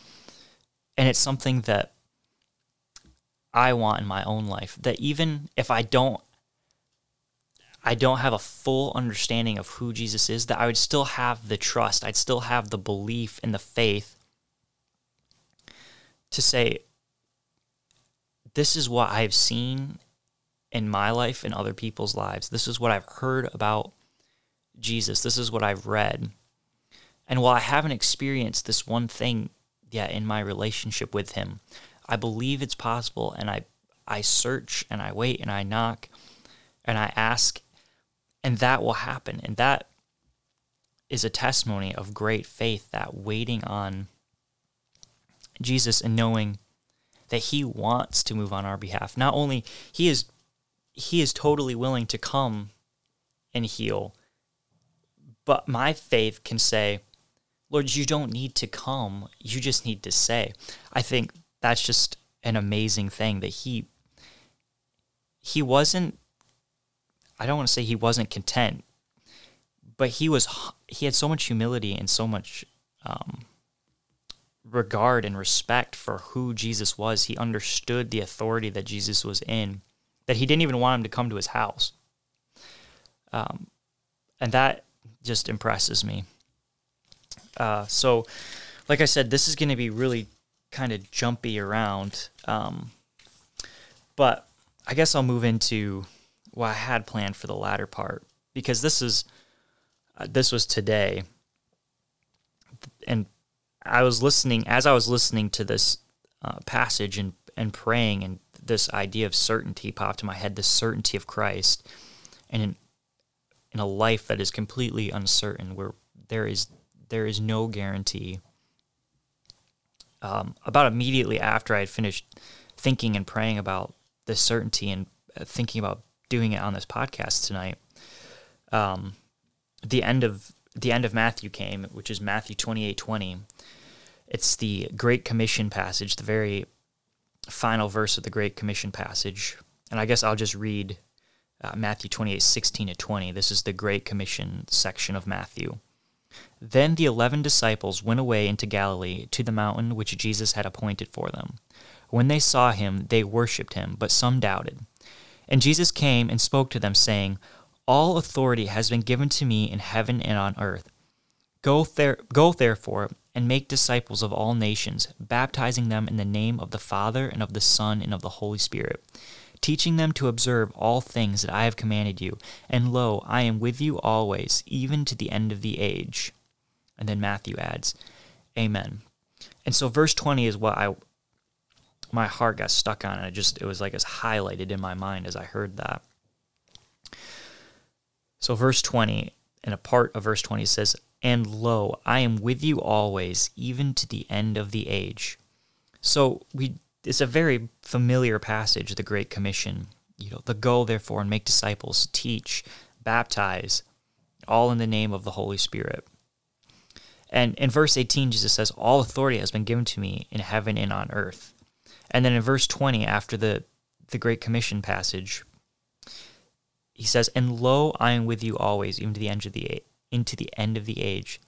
and 1.02 1.08
it's 1.08 1.18
something 1.18 1.62
that 1.62 1.94
I 3.52 3.72
want 3.72 4.00
in 4.00 4.06
my 4.06 4.22
own 4.22 4.46
life 4.46 4.78
that 4.82 5.00
even 5.00 5.48
if 5.56 5.68
I 5.68 5.82
don't 5.82 6.20
I 7.82 7.96
don't 7.96 8.18
have 8.18 8.32
a 8.32 8.38
full 8.38 8.92
understanding 8.94 9.58
of 9.58 9.66
who 9.66 9.92
Jesus 9.92 10.30
is 10.30 10.46
that 10.46 10.60
I 10.60 10.66
would 10.66 10.76
still 10.76 11.06
have 11.06 11.48
the 11.48 11.56
trust 11.56 12.04
I'd 12.04 12.14
still 12.14 12.42
have 12.42 12.70
the 12.70 12.78
belief 12.78 13.40
and 13.42 13.52
the 13.52 13.58
faith 13.58 14.16
to 16.30 16.40
say 16.40 16.84
this 18.54 18.76
is 18.76 18.88
what 18.88 19.10
I've 19.10 19.34
seen 19.34 19.98
in 20.70 20.88
my 20.88 21.10
life 21.10 21.42
and 21.42 21.52
other 21.52 21.74
people's 21.74 22.14
lives. 22.14 22.48
This 22.48 22.68
is 22.68 22.78
what 22.78 22.92
I've 22.92 23.08
heard 23.16 23.48
about 23.52 23.90
Jesus. 24.78 25.20
This 25.24 25.36
is 25.36 25.50
what 25.50 25.64
I've 25.64 25.88
read. 25.88 26.30
And 27.26 27.42
while 27.42 27.56
I 27.56 27.60
haven't 27.60 27.90
experienced 27.90 28.66
this 28.66 28.86
one 28.86 29.08
thing 29.08 29.50
yet 29.92 30.10
in 30.10 30.26
my 30.26 30.40
relationship 30.40 31.14
with 31.14 31.32
Him, 31.32 31.60
I 32.08 32.16
believe 32.16 32.62
it's 32.62 32.74
possible 32.74 33.32
and 33.32 33.50
I, 33.50 33.64
I 34.06 34.20
search 34.20 34.84
and 34.90 35.00
I 35.00 35.12
wait 35.12 35.40
and 35.40 35.50
I 35.50 35.62
knock 35.62 36.08
and 36.84 36.98
I 36.98 37.12
ask, 37.14 37.60
and 38.42 38.58
that 38.58 38.82
will 38.82 38.94
happen. 38.94 39.40
And 39.44 39.56
that 39.56 39.88
is 41.08 41.24
a 41.24 41.30
testimony 41.30 41.94
of 41.94 42.14
great 42.14 42.46
faith 42.46 42.90
that 42.90 43.14
waiting 43.14 43.62
on 43.64 44.08
Jesus 45.60 46.00
and 46.00 46.16
knowing 46.16 46.58
that 47.28 47.38
he 47.38 47.64
wants 47.64 48.22
to 48.24 48.34
move 48.34 48.52
on 48.52 48.64
our 48.64 48.76
behalf. 48.76 49.16
Not 49.16 49.34
only 49.34 49.64
he 49.92 50.08
is 50.08 50.24
he 50.92 51.22
is 51.22 51.32
totally 51.32 51.74
willing 51.74 52.06
to 52.06 52.18
come 52.18 52.70
and 53.54 53.64
heal, 53.64 54.14
but 55.44 55.68
my 55.68 55.92
faith 55.92 56.44
can 56.44 56.58
say, 56.58 57.00
Lord, 57.72 57.96
you 57.96 58.04
don't 58.04 58.32
need 58.32 58.54
to 58.56 58.66
come. 58.66 59.28
You 59.40 59.58
just 59.58 59.86
need 59.86 60.02
to 60.02 60.12
say. 60.12 60.52
I 60.92 61.00
think 61.00 61.32
that's 61.62 61.82
just 61.82 62.18
an 62.42 62.54
amazing 62.54 63.08
thing 63.08 63.40
that 63.40 63.48
he 63.48 63.86
he 65.40 65.62
wasn't 65.62 66.18
I 67.38 67.46
don't 67.46 67.56
want 67.56 67.66
to 67.66 67.72
say 67.72 67.82
he 67.82 67.96
wasn't 67.96 68.30
content, 68.30 68.84
but 69.96 70.10
he 70.10 70.28
was 70.28 70.46
he 70.86 71.06
had 71.06 71.14
so 71.14 71.28
much 71.28 71.44
humility 71.44 71.94
and 71.94 72.10
so 72.10 72.28
much 72.28 72.64
um, 73.06 73.46
regard 74.70 75.24
and 75.24 75.36
respect 75.36 75.96
for 75.96 76.18
who 76.18 76.52
Jesus 76.52 76.98
was. 76.98 77.24
He 77.24 77.36
understood 77.38 78.10
the 78.10 78.20
authority 78.20 78.68
that 78.70 78.84
Jesus 78.84 79.24
was 79.24 79.40
in, 79.42 79.80
that 80.26 80.36
he 80.36 80.44
didn't 80.46 80.62
even 80.62 80.78
want 80.78 81.00
him 81.00 81.02
to 81.04 81.08
come 81.08 81.30
to 81.30 81.36
his 81.36 81.48
house. 81.48 81.92
Um, 83.32 83.68
and 84.38 84.52
that 84.52 84.84
just 85.22 85.48
impresses 85.48 86.04
me. 86.04 86.24
Uh, 87.56 87.86
so, 87.86 88.26
like 88.88 89.00
I 89.00 89.06
said, 89.06 89.30
this 89.30 89.48
is 89.48 89.56
going 89.56 89.68
to 89.68 89.76
be 89.76 89.90
really 89.90 90.26
kind 90.70 90.92
of 90.92 91.10
jumpy 91.10 91.58
around. 91.58 92.28
Um, 92.46 92.90
but 94.16 94.48
I 94.86 94.94
guess 94.94 95.14
I'll 95.14 95.22
move 95.22 95.44
into 95.44 96.06
what 96.52 96.68
I 96.68 96.72
had 96.74 97.06
planned 97.06 97.36
for 97.36 97.46
the 97.46 97.54
latter 97.54 97.86
part 97.86 98.24
because 98.54 98.82
this 98.82 99.00
is 99.00 99.24
uh, 100.18 100.26
this 100.28 100.52
was 100.52 100.66
today, 100.66 101.22
and 103.06 103.26
I 103.84 104.02
was 104.02 104.22
listening 104.22 104.66
as 104.66 104.86
I 104.86 104.92
was 104.92 105.08
listening 105.08 105.48
to 105.50 105.64
this 105.64 105.98
uh, 106.42 106.58
passage 106.66 107.18
and 107.18 107.32
and 107.56 107.72
praying, 107.72 108.24
and 108.24 108.38
this 108.62 108.90
idea 108.92 109.26
of 109.26 109.34
certainty 109.34 109.92
popped 109.92 110.22
in 110.22 110.26
my 110.26 110.34
head. 110.34 110.56
The 110.56 110.62
certainty 110.62 111.16
of 111.16 111.26
Christ, 111.26 111.88
and 112.50 112.62
in 112.62 112.76
in 113.72 113.80
a 113.80 113.86
life 113.86 114.26
that 114.26 114.40
is 114.40 114.50
completely 114.50 115.10
uncertain, 115.10 115.74
where 115.74 115.94
there 116.28 116.46
is 116.46 116.66
there 117.08 117.26
is 117.26 117.40
no 117.40 117.66
guarantee. 117.66 118.40
Um, 120.20 120.54
about 120.64 120.86
immediately 120.86 121.40
after 121.40 121.74
I 121.74 121.80
had 121.80 121.88
finished 121.88 122.38
thinking 122.76 123.16
and 123.16 123.26
praying 123.26 123.58
about 123.58 123.94
this 124.26 124.40
certainty 124.40 124.90
and 124.90 125.06
uh, 125.36 125.44
thinking 125.44 125.80
about 125.80 126.02
doing 126.28 126.52
it 126.52 126.62
on 126.62 126.74
this 126.74 126.86
podcast 126.86 127.46
tonight, 127.46 127.76
um, 128.70 129.14
the 129.86 130.02
end 130.02 130.22
of 130.22 130.52
the 130.74 130.92
end 130.92 131.04
of 131.04 131.12
Matthew 131.12 131.50
came, 131.50 131.84
which 131.92 132.10
is 132.10 132.20
Matthew 132.20 132.54
twenty 132.54 132.84
eight 132.84 132.98
twenty. 132.98 133.38
It's 134.28 134.56
the 134.56 134.88
Great 134.96 135.24
Commission 135.24 135.68
passage, 135.68 136.16
the 136.16 136.24
very 136.24 136.64
final 137.48 137.88
verse 137.88 138.16
of 138.16 138.24
the 138.24 138.30
Great 138.30 138.56
Commission 138.56 138.92
passage. 138.92 139.58
And 139.90 140.00
I 140.00 140.06
guess 140.06 140.22
I'll 140.22 140.36
just 140.36 140.54
read 140.54 140.98
uh, 141.62 141.72
Matthew 141.76 142.08
28 142.08 142.42
16 142.42 142.86
to 142.88 142.94
20. 142.94 143.32
This 143.32 143.50
is 143.50 143.62
the 143.62 143.72
Great 143.72 144.04
Commission 144.04 144.64
section 144.68 145.16
of 145.16 145.26
Matthew. 145.26 145.78
Then 146.64 146.94
the 146.94 147.06
eleven 147.06 147.42
disciples 147.42 148.04
went 148.04 148.20
away 148.20 148.46
into 148.46 148.66
Galilee 148.66 149.26
to 149.32 149.42
the 149.42 149.50
mountain 149.50 149.96
which 149.96 150.16
Jesus 150.16 150.52
had 150.52 150.64
appointed 150.64 151.08
for 151.08 151.28
them. 151.28 151.56
When 152.08 152.28
they 152.28 152.38
saw 152.38 152.70
him, 152.70 153.06
they 153.08 153.24
worshipped 153.24 153.74
him, 153.74 153.96
but 153.98 154.12
some 154.12 154.38
doubted. 154.38 154.86
And 155.48 155.60
Jesus 155.60 155.90
came 155.90 156.30
and 156.30 156.40
spoke 156.40 156.70
to 156.70 156.78
them, 156.78 156.94
saying, 156.94 157.40
All 157.88 158.16
authority 158.16 158.66
has 158.66 158.88
been 158.90 159.00
given 159.00 159.28
to 159.30 159.44
me 159.44 159.72
in 159.72 159.80
heaven 159.80 160.22
and 160.22 160.38
on 160.38 160.54
earth. 160.56 160.88
Go, 161.62 161.82
there, 161.82 162.18
go 162.32 162.52
therefore 162.52 163.10
and 163.34 163.48
make 163.48 163.66
disciples 163.66 164.22
of 164.22 164.32
all 164.32 164.54
nations, 164.54 165.08
baptizing 165.18 165.88
them 165.88 166.06
in 166.06 166.16
the 166.16 166.24
name 166.24 166.60
of 166.60 166.70
the 166.70 166.78
Father 166.78 167.28
and 167.28 167.42
of 167.42 167.54
the 167.54 167.60
Son 167.60 168.00
and 168.00 168.14
of 168.14 168.22
the 168.22 168.38
Holy 168.38 168.58
Spirit, 168.58 169.02
teaching 169.60 169.96
them 169.96 170.12
to 170.12 170.28
observe 170.28 170.70
all 170.76 171.00
things 171.00 171.42
that 171.42 171.52
I 171.52 171.64
have 171.64 171.74
commanded 171.74 172.20
you. 172.20 172.38
And 172.70 172.92
lo, 172.92 173.24
I 173.26 173.42
am 173.42 173.58
with 173.58 173.80
you 173.80 173.98
always, 173.98 174.62
even 174.64 175.04
to 175.06 175.16
the 175.16 175.32
end 175.32 175.50
of 175.50 175.62
the 175.62 175.80
age. 175.80 176.32
And 177.02 177.08
then 177.08 177.20
Matthew 177.20 177.56
adds, 177.56 177.96
Amen. 178.56 179.00
And 179.66 179.74
so 179.74 179.88
verse 179.88 180.14
20 180.14 180.46
is 180.46 180.56
what 180.56 180.78
I 180.78 180.94
my 182.12 182.28
heart 182.28 182.58
got 182.58 182.70
stuck 182.70 183.04
on 183.04 183.18
and 183.18 183.26
it 183.26 183.32
just 183.32 183.60
it 183.60 183.64
was 183.64 183.80
like 183.80 183.92
it's 183.92 184.04
highlighted 184.04 184.70
in 184.70 184.80
my 184.80 184.94
mind 184.94 185.26
as 185.26 185.34
I 185.34 185.42
heard 185.42 185.78
that. 185.78 186.00
So 188.38 188.54
verse 188.54 188.80
20 188.82 189.32
and 189.64 189.74
a 189.74 189.78
part 189.78 190.14
of 190.14 190.22
verse 190.22 190.42
20 190.42 190.64
says, 190.64 190.94
and 191.24 191.44
lo, 191.44 191.98
I 192.06 192.20
am 192.20 192.36
with 192.36 192.62
you 192.62 192.80
always, 192.80 193.50
even 193.56 193.94
to 193.94 194.06
the 194.06 194.24
end 194.30 194.56
of 194.56 194.70
the 194.70 194.88
age. 194.88 195.40
So 196.00 196.42
we 196.54 196.76
it's 197.02 197.20
a 197.20 197.26
very 197.26 197.68
familiar 197.80 198.38
passage, 198.38 198.94
the 198.94 199.02
Great 199.02 199.28
Commission. 199.28 199.88
You 200.18 200.30
know, 200.30 200.42
the 200.44 200.54
go 200.54 200.84
therefore 200.84 201.20
and 201.22 201.28
make 201.28 201.44
disciples, 201.44 202.08
teach, 202.12 202.62
baptize, 203.02 203.82
all 204.46 204.70
in 204.70 204.78
the 204.78 204.86
name 204.86 205.12
of 205.12 205.24
the 205.24 205.32
Holy 205.32 205.56
Spirit. 205.56 206.06
And 207.32 207.54
in 207.54 207.70
verse 207.70 207.96
18, 207.96 208.30
Jesus 208.30 208.52
says, 208.52 208.70
All 208.72 209.00
authority 209.00 209.38
has 209.38 209.50
been 209.50 209.64
given 209.64 209.86
to 209.86 210.00
me 210.00 210.28
in 210.30 210.40
heaven 210.40 210.76
and 210.76 210.92
on 210.92 211.10
earth. 211.10 211.54
And 212.10 212.24
then 212.24 212.34
in 212.34 212.42
verse 212.42 212.66
20, 212.66 213.06
after 213.06 213.38
the, 213.38 213.64
the 214.10 214.18
Great 214.18 214.42
Commission 214.42 214.82
passage, 214.82 215.42
he 216.92 217.04
says, 217.04 217.28
And 217.28 217.58
lo, 217.58 217.96
I 217.98 218.12
am 218.12 218.26
with 218.26 218.44
you 218.44 218.58
always, 218.58 219.00
even 219.00 219.14
to 219.14 219.20
the 219.20 219.30
end 219.30 219.46
of 219.46 219.54
the 219.54 219.82
into 220.10 220.36
the 220.36 220.50
end 220.58 220.76
of 220.76 220.84
the 220.84 221.00
age. 221.00 221.40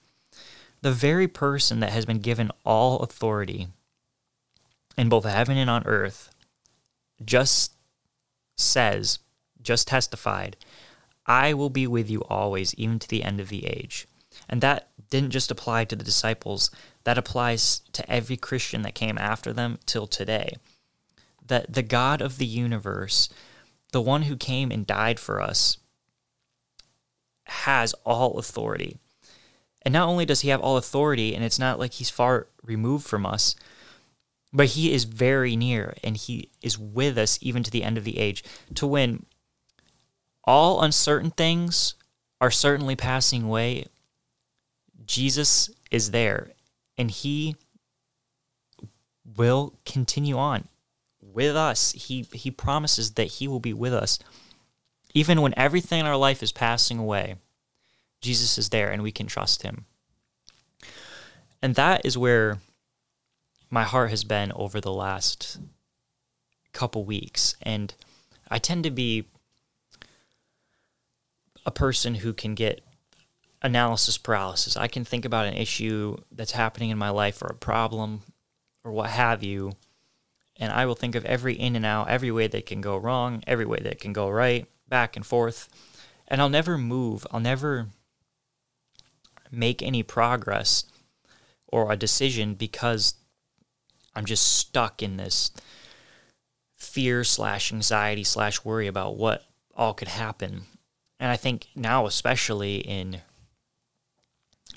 The 0.81 0.91
very 0.91 1.27
person 1.27 1.81
that 1.81 1.91
has 1.91 2.03
been 2.05 2.19
given 2.19 2.51
all 2.65 2.99
authority 2.99 3.67
in 4.97 5.07
both 5.07 5.25
heaven 5.25 5.55
and 5.55 5.69
on 5.69 5.85
earth 5.85 6.31
just 7.23 7.75
says, 8.57 9.19
just 9.61 9.87
testified, 9.87 10.57
I 11.27 11.53
will 11.53 11.69
be 11.69 11.85
with 11.85 12.09
you 12.09 12.23
always, 12.23 12.73
even 12.75 12.97
to 12.99 13.07
the 13.07 13.23
end 13.23 13.39
of 13.39 13.49
the 13.49 13.67
age. 13.67 14.07
And 14.49 14.61
that 14.61 14.89
didn't 15.09 15.31
just 15.31 15.51
apply 15.51 15.85
to 15.85 15.95
the 15.95 16.03
disciples, 16.03 16.71
that 17.03 17.17
applies 17.17 17.79
to 17.93 18.09
every 18.11 18.37
Christian 18.37 18.81
that 18.81 18.95
came 18.95 19.17
after 19.17 19.53
them 19.53 19.79
till 19.85 20.07
today. 20.07 20.55
That 21.45 21.73
the 21.73 21.83
God 21.83 22.21
of 22.21 22.37
the 22.37 22.45
universe, 22.45 23.29
the 23.91 24.01
one 24.01 24.23
who 24.23 24.35
came 24.35 24.71
and 24.71 24.87
died 24.87 25.19
for 25.19 25.41
us, 25.41 25.77
has 27.45 27.93
all 28.03 28.39
authority. 28.39 28.97
And 29.83 29.93
not 29.93 30.07
only 30.07 30.25
does 30.25 30.41
he 30.41 30.49
have 30.49 30.61
all 30.61 30.77
authority, 30.77 31.35
and 31.35 31.43
it's 31.43 31.59
not 31.59 31.79
like 31.79 31.93
he's 31.93 32.09
far 32.09 32.47
removed 32.63 33.05
from 33.05 33.25
us, 33.25 33.55
but 34.51 34.67
he 34.67 34.93
is 34.93 35.03
very 35.03 35.55
near 35.55 35.95
and 36.03 36.15
he 36.15 36.49
is 36.61 36.79
with 36.79 37.17
us 37.17 37.37
even 37.41 37.61
to 37.61 37.69
the 37.69 37.83
end 37.83 37.97
of 37.97 38.03
the 38.03 38.17
age. 38.17 38.43
To 38.75 38.87
when 38.87 39.25
all 40.45 40.81
uncertain 40.81 41.31
things 41.31 41.95
are 42.39 42.51
certainly 42.51 42.95
passing 42.95 43.43
away, 43.43 43.85
Jesus 45.05 45.69
is 45.91 46.11
there 46.11 46.51
and 46.97 47.09
he 47.11 47.55
will 49.37 49.73
continue 49.85 50.37
on 50.37 50.67
with 51.21 51.55
us. 51.55 51.91
He 51.91 52.25
he 52.31 52.51
promises 52.51 53.13
that 53.13 53.25
he 53.25 53.47
will 53.47 53.59
be 53.59 53.73
with 53.73 53.93
us 53.93 54.19
even 55.15 55.41
when 55.41 55.53
everything 55.55 56.01
in 56.01 56.05
our 56.05 56.17
life 56.17 56.43
is 56.43 56.51
passing 56.51 56.99
away, 56.99 57.37
Jesus 58.21 58.57
is 58.57 58.69
there 58.69 58.91
and 58.91 59.01
we 59.01 59.13
can 59.13 59.27
trust 59.27 59.63
him. 59.63 59.85
And 61.61 61.73
that 61.75 62.05
is 62.05 62.17
where 62.17 62.59
my 63.71 63.83
heart 63.83 64.09
has 64.09 64.25
been 64.25 64.51
over 64.51 64.81
the 64.81 64.91
last 64.91 65.57
couple 66.73 67.05
weeks. 67.05 67.55
And 67.61 67.95
I 68.51 68.59
tend 68.59 68.83
to 68.83 68.91
be 68.91 69.23
a 71.65 71.71
person 71.71 72.15
who 72.15 72.33
can 72.33 72.53
get 72.53 72.81
analysis 73.65 74.17
paralysis. 74.19 74.77
I 74.77 74.87
can 74.87 75.03
think 75.03 75.25
about 75.25 75.47
an 75.47 75.55
issue 75.55 76.17
that's 76.31 76.51
happening 76.51 76.91
in 76.91 76.97
my 76.99 77.09
life 77.09 77.41
or 77.41 77.47
a 77.47 77.55
problem 77.55 78.21
or 78.83 78.91
what 78.91 79.09
have 79.09 79.43
you, 79.43 79.73
and 80.57 80.71
I 80.71 80.85
will 80.85 80.93
think 80.93 81.15
of 81.15 81.25
every 81.25 81.55
in 81.55 81.75
and 81.75 81.85
out, 81.85 82.07
every 82.07 82.31
way 82.31 82.45
that 82.47 82.67
can 82.67 82.79
go 82.79 82.95
wrong, 82.95 83.43
every 83.47 83.65
way 83.65 83.79
that 83.79 83.99
can 83.99 84.13
go 84.13 84.29
right 84.29 84.67
back 84.87 85.15
and 85.15 85.25
forth, 85.25 85.67
and 86.27 86.39
I'll 86.39 86.49
never 86.49 86.77
move. 86.77 87.25
I'll 87.31 87.39
never 87.39 87.87
make 89.51 89.81
any 89.81 90.03
progress 90.03 90.85
or 91.67 91.91
a 91.91 91.97
decision 91.97 92.53
because 92.53 93.15
I'm 94.15 94.25
just 94.25 94.45
stuck 94.45 95.01
in 95.01 95.17
this 95.17 95.51
fear 96.77 97.23
slash 97.23 97.73
anxiety 97.73 98.23
slash 98.23 98.63
worry 98.63 98.85
about 98.85 99.17
what 99.17 99.43
all 99.75 99.95
could 99.95 100.07
happen. 100.07 100.61
And 101.19 101.31
I 101.31 101.35
think 101.35 101.67
now, 101.75 102.05
especially 102.05 102.77
in 102.77 103.21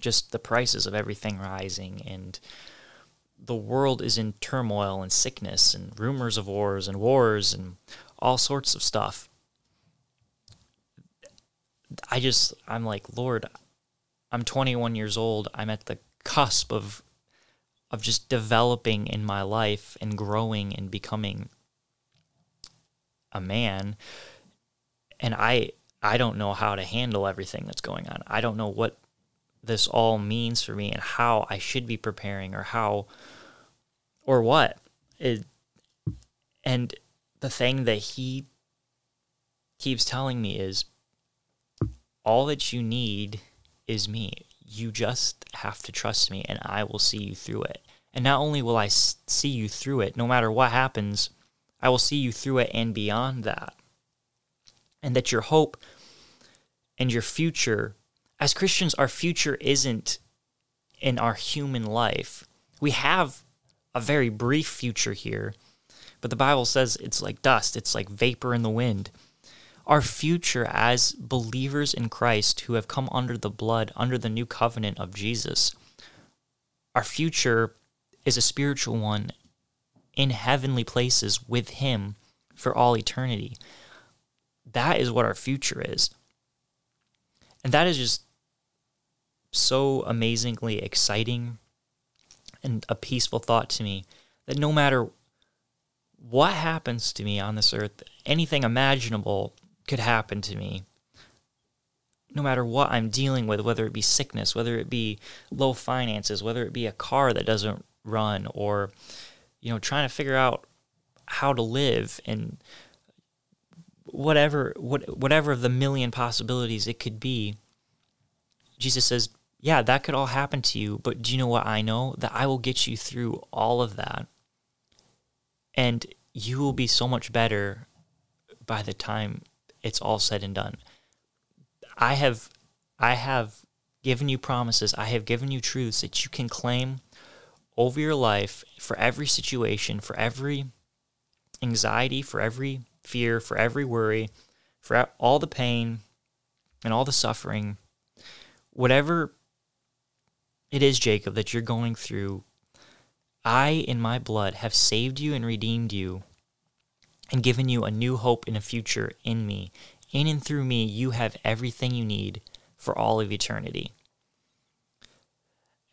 just 0.01 0.33
the 0.33 0.39
prices 0.39 0.87
of 0.87 0.95
everything 0.95 1.39
rising 1.39 2.03
and 2.07 2.39
the 3.39 3.55
world 3.55 4.03
is 4.03 4.19
in 4.19 4.33
turmoil 4.35 5.03
and 5.03 5.13
sickness 5.13 5.75
and 5.75 5.99
rumors 5.99 6.37
of 6.37 6.47
wars 6.47 6.89
and 6.89 6.99
wars 6.99 7.55
and 7.55 7.77
all 8.19 8.37
sorts 8.37 8.75
of 8.75 8.83
stuff. 8.83 9.29
I 12.11 12.21
just, 12.21 12.53
I'm 12.67 12.85
like, 12.85 13.17
Lord, 13.17 13.47
I'm 14.31 14.43
21 14.43 14.95
years 14.95 15.17
old. 15.17 15.49
I'm 15.55 15.71
at 15.71 15.87
the 15.87 15.99
cusp 16.25 16.73
of, 16.73 17.03
of 17.91 18.03
just 18.03 18.29
developing 18.29 19.07
in 19.07 19.25
my 19.25 19.43
life 19.43 19.97
and 20.01 20.19
growing 20.19 20.75
and 20.75 20.91
becoming 20.91 21.49
a 23.33 23.41
man. 23.41 23.97
And 25.21 25.35
I, 25.35 25.71
I 26.03 26.19
don't 26.19 26.39
know 26.39 26.53
how 26.53 26.75
to 26.75 26.83
handle 26.83 27.27
everything 27.27 27.65
that's 27.67 27.81
going 27.81 28.09
on. 28.09 28.23
I 28.27 28.41
don't 28.41 28.57
know 28.57 28.69
what 28.69 28.99
this 29.63 29.87
all 29.87 30.19
means 30.19 30.63
for 30.63 30.75
me 30.75 30.91
and 30.91 31.01
how 31.01 31.47
I 31.51 31.59
should 31.59 31.87
be 31.87 31.97
preparing 31.97 32.55
or 32.55 32.63
how 32.63 33.07
or 34.23 34.43
what. 34.43 34.79
It, 35.19 35.45
and 36.65 36.95
the 37.41 37.51
thing 37.51 37.85
that 37.85 37.97
he 37.97 38.47
keeps 39.79 40.05
telling 40.05 40.41
me 40.43 40.59
is 40.59 40.85
all 42.25 42.47
that 42.47 42.73
you 42.73 42.83
need 42.83 43.41
is 43.87 44.09
me. 44.09 44.33
You 44.67 44.91
just 44.93 45.45
have 45.55 45.79
to 45.85 45.93
trust 45.93 46.31
me 46.31 46.45
and 46.49 46.59
I 46.63 46.85
will 46.85 46.99
see 46.99 47.23
you 47.23 47.35
through 47.35 47.63
it. 47.63 47.87
And 48.13 48.25
not 48.25 48.41
only 48.41 48.63
will 48.63 48.77
I 48.77 48.89
see 48.89 49.49
you 49.49 49.69
through 49.69 50.01
it, 50.01 50.17
no 50.17 50.27
matter 50.27 50.51
what 50.51 50.73
happens, 50.73 51.31
I 51.81 51.89
will 51.89 51.99
see 51.99 52.17
you 52.17 52.33
through 52.33 52.59
it 52.59 52.71
and 52.75 52.95
beyond 52.95 53.45
that. 53.45 53.75
And 55.03 55.15
that 55.15 55.31
your 55.31 55.43
hope 55.43 55.77
and 56.99 57.13
your 57.13 57.23
future 57.23 57.95
as 58.41 58.55
Christians, 58.55 58.95
our 58.95 59.09
future 59.09 59.57
isn't 59.61 60.19
in 61.01 61.19
our 61.19 61.35
human 61.35 61.85
life. 61.85 62.45
We 62.81 62.93
have 62.93 63.43
a 63.95 64.01
very 64.01 64.29
brief 64.29 64.67
future 64.67 65.13
here, 65.13 65.55
but 66.21 66.31
the 66.31 66.37
Bible 66.37 66.65
says 66.65 66.97
it's 66.97 67.23
like 67.23 67.43
dust, 67.43 67.77
it's 67.77 67.95
like 67.95 68.09
vapor 68.09 68.55
in 68.55 68.63
the 68.63 68.71
wind. 68.71 69.11
Our 69.87 70.03
future 70.03 70.67
as 70.67 71.13
believers 71.13 71.95
in 71.95 72.09
Christ 72.11 72.61
who 72.63 72.75
have 72.75 72.89
come 72.89 73.09
under 73.11 73.39
the 73.39 73.51
blood, 73.51 73.91
under 73.97 74.19
the 74.19 74.29
new 74.29 74.47
covenant 74.47 75.01
of 75.01 75.15
Jesus, 75.15 75.75
our 76.95 77.05
future 77.05 77.75
is 78.25 78.37
a 78.37 78.43
spiritual 78.43 78.99
one 78.99 79.31
in 80.15 80.31
heavenly 80.31 80.85
places 80.85 81.49
with 81.49 81.71
Him 81.71 82.17
for 82.55 82.77
all 82.77 82.97
eternity. 82.97 83.57
That 84.71 85.01
is 85.01 85.11
what 85.11 85.25
our 85.25 85.35
future 85.35 85.81
is. 85.81 86.11
And 87.65 87.73
that 87.73 87.87
is 87.87 87.97
just 87.97 88.23
so 89.51 90.03
amazingly 90.03 90.83
exciting 90.83 91.59
and 92.63 92.85
a 92.89 92.95
peaceful 92.95 93.39
thought 93.39 93.69
to 93.71 93.83
me 93.83 94.05
that 94.47 94.59
no 94.59 94.73
matter 94.73 95.09
what 96.19 96.53
happens 96.53 97.13
to 97.13 97.25
me 97.25 97.39
on 97.39 97.55
this 97.55 97.73
earth, 97.73 98.03
anything 98.27 98.65
imaginable 98.65 99.55
could 99.87 100.01
happen 100.01 100.41
to 100.43 100.57
me. 100.57 100.85
No 102.35 102.43
matter 102.43 102.65
what 102.65 102.91
I'm 102.91 103.09
dealing 103.09 103.47
with, 103.47 103.61
whether 103.61 103.87
it 103.87 103.93
be 103.93 104.03
sickness, 104.03 104.55
whether 104.55 104.79
it 104.79 104.91
be 104.91 105.19
low 105.51 105.73
finances, 105.73 106.43
whether 106.43 106.65
it 106.65 106.73
be 106.73 106.87
a 106.87 106.93
car 106.93 107.33
that 107.33 107.47
doesn't 107.47 107.85
run, 108.05 108.47
or 108.55 108.91
you 109.61 109.73
know, 109.73 109.79
trying 109.79 110.07
to 110.07 110.15
figure 110.15 110.37
out 110.37 110.67
how 111.27 111.53
to 111.53 111.63
live 111.63 112.21
and 112.27 112.59
whatever 114.05 114.73
what 114.77 115.19
whatever 115.19 115.53
of 115.53 115.63
the 115.63 115.69
million 115.69 116.11
possibilities 116.11 116.87
it 116.87 116.99
could 116.99 117.19
be. 117.19 117.55
Jesus 118.79 119.07
says, 119.07 119.31
yeah, 119.61 119.83
that 119.83 120.05
could 120.05 120.15
all 120.15 120.27
happen 120.27 120.63
to 120.63 120.79
you, 120.79 120.99
but 121.03 121.21
do 121.23 121.33
you 121.33 121.39
know 121.39 121.49
what 121.49 121.67
I 121.67 121.83
know? 121.83 122.15
That 122.19 122.33
I 122.35 122.47
will 122.47 122.59
get 122.59 122.87
you 122.87 122.97
through 122.97 123.43
all 123.53 123.83
of 123.83 123.97
that. 123.97 124.27
And 125.75 126.07
you 126.33 126.59
will 126.59 126.73
be 126.73 126.87
so 126.87 127.09
much 127.09 127.33
better 127.33 127.89
by 128.65 128.83
the 128.83 128.95
time 128.95 129.43
it's 129.83 130.01
all 130.01 130.19
said 130.19 130.43
and 130.43 130.55
done. 130.55 130.77
I 131.97 132.15
have 132.15 132.49
I 132.99 133.15
have 133.15 133.55
given 134.03 134.29
you 134.29 134.39
promises. 134.39 134.95
I 134.95 135.07
have 135.07 135.25
given 135.25 135.51
you 135.51 135.61
truths 135.61 136.01
that 136.03 136.25
you 136.25 136.31
can 136.31 136.49
claim 136.49 137.01
over 137.77 138.01
your 138.01 138.15
life 138.15 138.65
for 138.79 138.97
every 138.97 139.27
situation, 139.27 140.01
for 140.01 140.17
every 140.17 140.67
anxiety, 141.63 142.23
for 142.23 142.41
every 142.41 142.83
fear, 143.03 143.41
for 143.41 143.57
every 143.57 143.85
worry, 143.85 144.31
for 144.81 145.09
all 145.19 145.39
the 145.39 145.47
pain 145.47 146.01
and 146.85 146.93
all 146.93 147.05
the 147.05 147.13
suffering. 147.13 147.77
Whatever 148.73 149.33
it 150.71 150.83
is, 150.83 150.99
Jacob, 150.99 151.35
that 151.35 151.53
you're 151.53 151.63
going 151.63 151.95
through. 151.95 152.45
I, 153.45 153.71
in 153.71 154.01
my 154.01 154.19
blood, 154.19 154.55
have 154.55 154.75
saved 154.75 155.21
you 155.21 155.35
and 155.35 155.45
redeemed 155.45 155.93
you 155.93 156.23
and 157.31 157.43
given 157.43 157.69
you 157.69 157.85
a 157.85 157.91
new 157.91 158.17
hope 158.17 158.45
and 158.47 158.57
a 158.57 158.61
future 158.61 159.13
in 159.25 159.47
me. 159.47 159.71
In 160.13 160.27
and 160.27 160.43
through 160.43 160.65
me, 160.65 160.85
you 160.85 161.11
have 161.11 161.37
everything 161.45 161.95
you 161.95 162.05
need 162.05 162.41
for 162.77 162.97
all 162.97 163.21
of 163.21 163.33
eternity. 163.33 163.93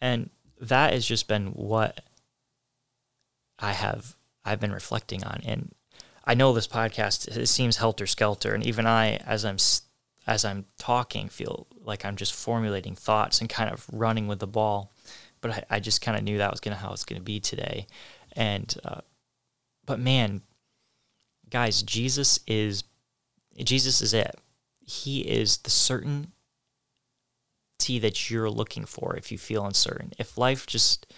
And 0.01 0.29
that 0.59 0.93
has 0.93 1.05
just 1.05 1.27
been 1.27 1.47
what 1.47 2.01
I 3.59 3.73
have 3.73 4.15
I've 4.43 4.59
been 4.59 4.71
reflecting 4.73 5.23
on 5.23 5.41
and 5.45 5.73
I 6.25 6.33
know 6.33 6.53
this 6.53 6.67
podcast 6.67 7.35
it 7.35 7.47
seems 7.47 7.77
helter 7.77 8.07
skelter 8.07 8.53
and 8.53 8.65
even 8.65 8.85
I 8.85 9.17
as 9.17 9.45
I'm 9.45 9.57
as 10.27 10.43
I'm 10.43 10.65
talking, 10.77 11.29
feel 11.29 11.67
like 11.83 12.03
I'm 12.03 12.15
just 12.15 12.33
formulating 12.33 12.95
thoughts 12.95 13.41
and 13.41 13.49
kind 13.49 13.69
of 13.71 13.85
running 13.91 14.27
with 14.27 14.39
the 14.39 14.47
ball. 14.47 14.91
But 15.41 15.51
I, 15.51 15.63
I 15.71 15.79
just 15.79 16.01
kind 16.01 16.17
of 16.17 16.23
knew 16.23 16.37
that 16.37 16.51
was 16.51 16.59
gonna 16.59 16.75
how 16.75 16.91
it's 16.93 17.05
gonna 17.05 17.21
be 17.21 17.39
today. 17.39 17.87
And 18.33 18.73
uh, 18.83 19.01
but 19.85 19.99
man, 19.99 20.41
guys, 21.49 21.83
Jesus 21.83 22.39
is 22.47 22.83
Jesus 23.57 24.01
is 24.01 24.13
it. 24.13 24.35
He 24.85 25.21
is 25.21 25.57
the 25.57 25.69
certainty 25.69 26.29
that 27.99 28.29
you're 28.29 28.49
looking 28.49 28.85
for 28.85 29.15
if 29.15 29.31
you 29.31 29.37
feel 29.37 29.65
uncertain. 29.65 30.13
If 30.17 30.37
life 30.37 30.65
just 30.65 31.13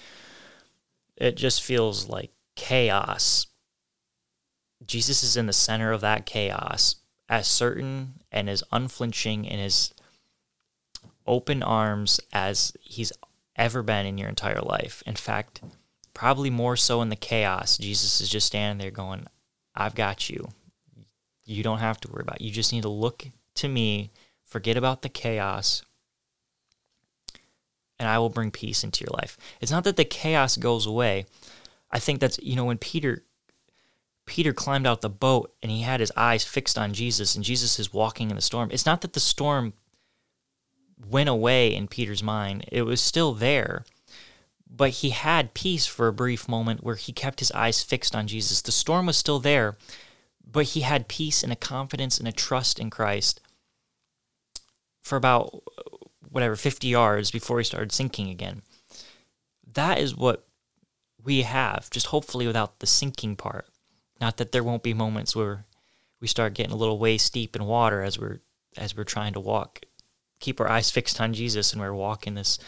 it 1.15 1.35
just 1.35 1.63
feels 1.63 2.09
like 2.09 2.31
chaos. 2.55 3.47
Jesus 4.85 5.23
is 5.23 5.37
in 5.37 5.47
the 5.47 5.53
center 5.53 5.91
of 5.91 6.01
that 6.01 6.25
chaos 6.25 6.97
as 7.29 7.47
certain 7.47 8.13
and 8.31 8.49
as 8.49 8.63
unflinching 8.71 9.45
in 9.45 9.59
his 9.59 9.93
open 11.25 11.61
arms 11.61 12.19
as 12.31 12.73
he's 12.81 13.11
ever 13.55 13.83
been 13.83 14.05
in 14.05 14.17
your 14.17 14.29
entire 14.29 14.61
life. 14.61 15.03
In 15.05 15.15
fact, 15.15 15.61
probably 16.13 16.49
more 16.49 16.75
so 16.75 17.01
in 17.01 17.09
the 17.09 17.15
chaos. 17.15 17.77
Jesus 17.77 18.21
is 18.21 18.29
just 18.29 18.47
standing 18.47 18.81
there 18.81 18.91
going, 18.91 19.25
I've 19.75 19.95
got 19.95 20.29
you. 20.29 20.49
You 21.45 21.63
don't 21.63 21.79
have 21.79 21.99
to 22.01 22.11
worry 22.11 22.21
about 22.21 22.41
it. 22.41 22.43
You 22.43 22.51
just 22.51 22.73
need 22.73 22.83
to 22.83 22.89
look 22.89 23.27
to 23.55 23.67
me, 23.67 24.11
forget 24.43 24.77
about 24.77 25.01
the 25.01 25.09
chaos, 25.09 25.83
and 27.99 28.07
I 28.07 28.19
will 28.19 28.29
bring 28.29 28.51
peace 28.51 28.83
into 28.83 29.03
your 29.03 29.15
life. 29.17 29.37
It's 29.59 29.71
not 29.71 29.83
that 29.85 29.95
the 29.95 30.05
chaos 30.05 30.55
goes 30.57 30.85
away. 30.85 31.25
I 31.89 31.99
think 31.99 32.19
that's, 32.19 32.39
you 32.39 32.55
know, 32.55 32.65
when 32.65 32.77
Peter 32.77 33.23
Peter 34.27 34.53
climbed 34.53 34.85
out 34.85 35.01
the 35.01 35.09
boat 35.09 35.53
and 35.63 35.71
he 35.71 35.81
had 35.81 35.99
his 35.99 36.11
eyes 36.15 36.43
fixed 36.43 36.77
on 36.77 36.93
Jesus, 36.93 37.33
and 37.33 37.43
Jesus 37.43 37.79
is 37.79 37.93
walking 37.93 38.29
in 38.29 38.35
the 38.35 38.41
storm. 38.41 38.69
It's 38.71 38.85
not 38.85 39.01
that 39.01 39.13
the 39.13 39.19
storm 39.19 39.73
went 41.09 41.29
away 41.29 41.73
in 41.73 41.87
Peter's 41.87 42.21
mind, 42.21 42.65
it 42.71 42.83
was 42.83 43.01
still 43.01 43.33
there. 43.33 43.85
But 44.69 44.89
he 44.89 45.11
had 45.11 45.53
peace 45.53 45.85
for 45.85 46.07
a 46.07 46.13
brief 46.13 46.49
moment 46.49 46.83
where 46.83 46.97
he 46.97 47.13
kept 47.13 47.39
his 47.39 47.51
eyes 47.53 47.81
fixed 47.81 48.15
on 48.15 48.27
Jesus. 48.27 48.61
The 48.61 48.71
storm 48.71 49.05
was 49.05 49.17
still 49.17 49.39
there, 49.39 49.77
but 50.45 50.65
he 50.65 50.81
had 50.81 51.07
peace 51.07 51.41
and 51.41 51.53
a 51.53 51.55
confidence 51.55 52.19
and 52.19 52.27
a 52.27 52.33
trust 52.33 52.77
in 52.77 52.89
Christ 52.89 53.39
for 55.01 55.15
about 55.15 55.63
whatever 56.29 56.57
50 56.57 56.85
yards 56.85 57.31
before 57.31 57.59
he 57.59 57.63
started 57.63 57.93
sinking 57.93 58.29
again. 58.29 58.61
That 59.73 59.99
is 59.99 60.17
what 60.17 60.45
we 61.23 61.43
have, 61.43 61.89
just 61.89 62.07
hopefully 62.07 62.45
without 62.45 62.79
the 62.79 62.87
sinking 62.87 63.37
part. 63.37 63.67
Not 64.19 64.37
that 64.37 64.51
there 64.51 64.63
won't 64.63 64.83
be 64.83 64.93
moments 64.93 65.35
where 65.35 65.65
we 66.19 66.27
start 66.27 66.53
getting 66.53 66.73
a 66.73 66.77
little 66.77 66.99
waist 66.99 67.33
deep 67.33 67.55
in 67.55 67.65
water 67.65 68.01
as 68.01 68.19
we're 68.19 68.39
as 68.75 68.95
we're 68.95 69.03
trying 69.03 69.33
to 69.33 69.39
walk, 69.39 69.81
keep 70.39 70.59
our 70.59 70.69
eyes 70.69 70.91
fixed 70.91 71.19
on 71.19 71.33
Jesus 71.33 71.73
and 71.73 71.81
we're 71.81 71.93
walking 71.93 72.35
this 72.35 72.59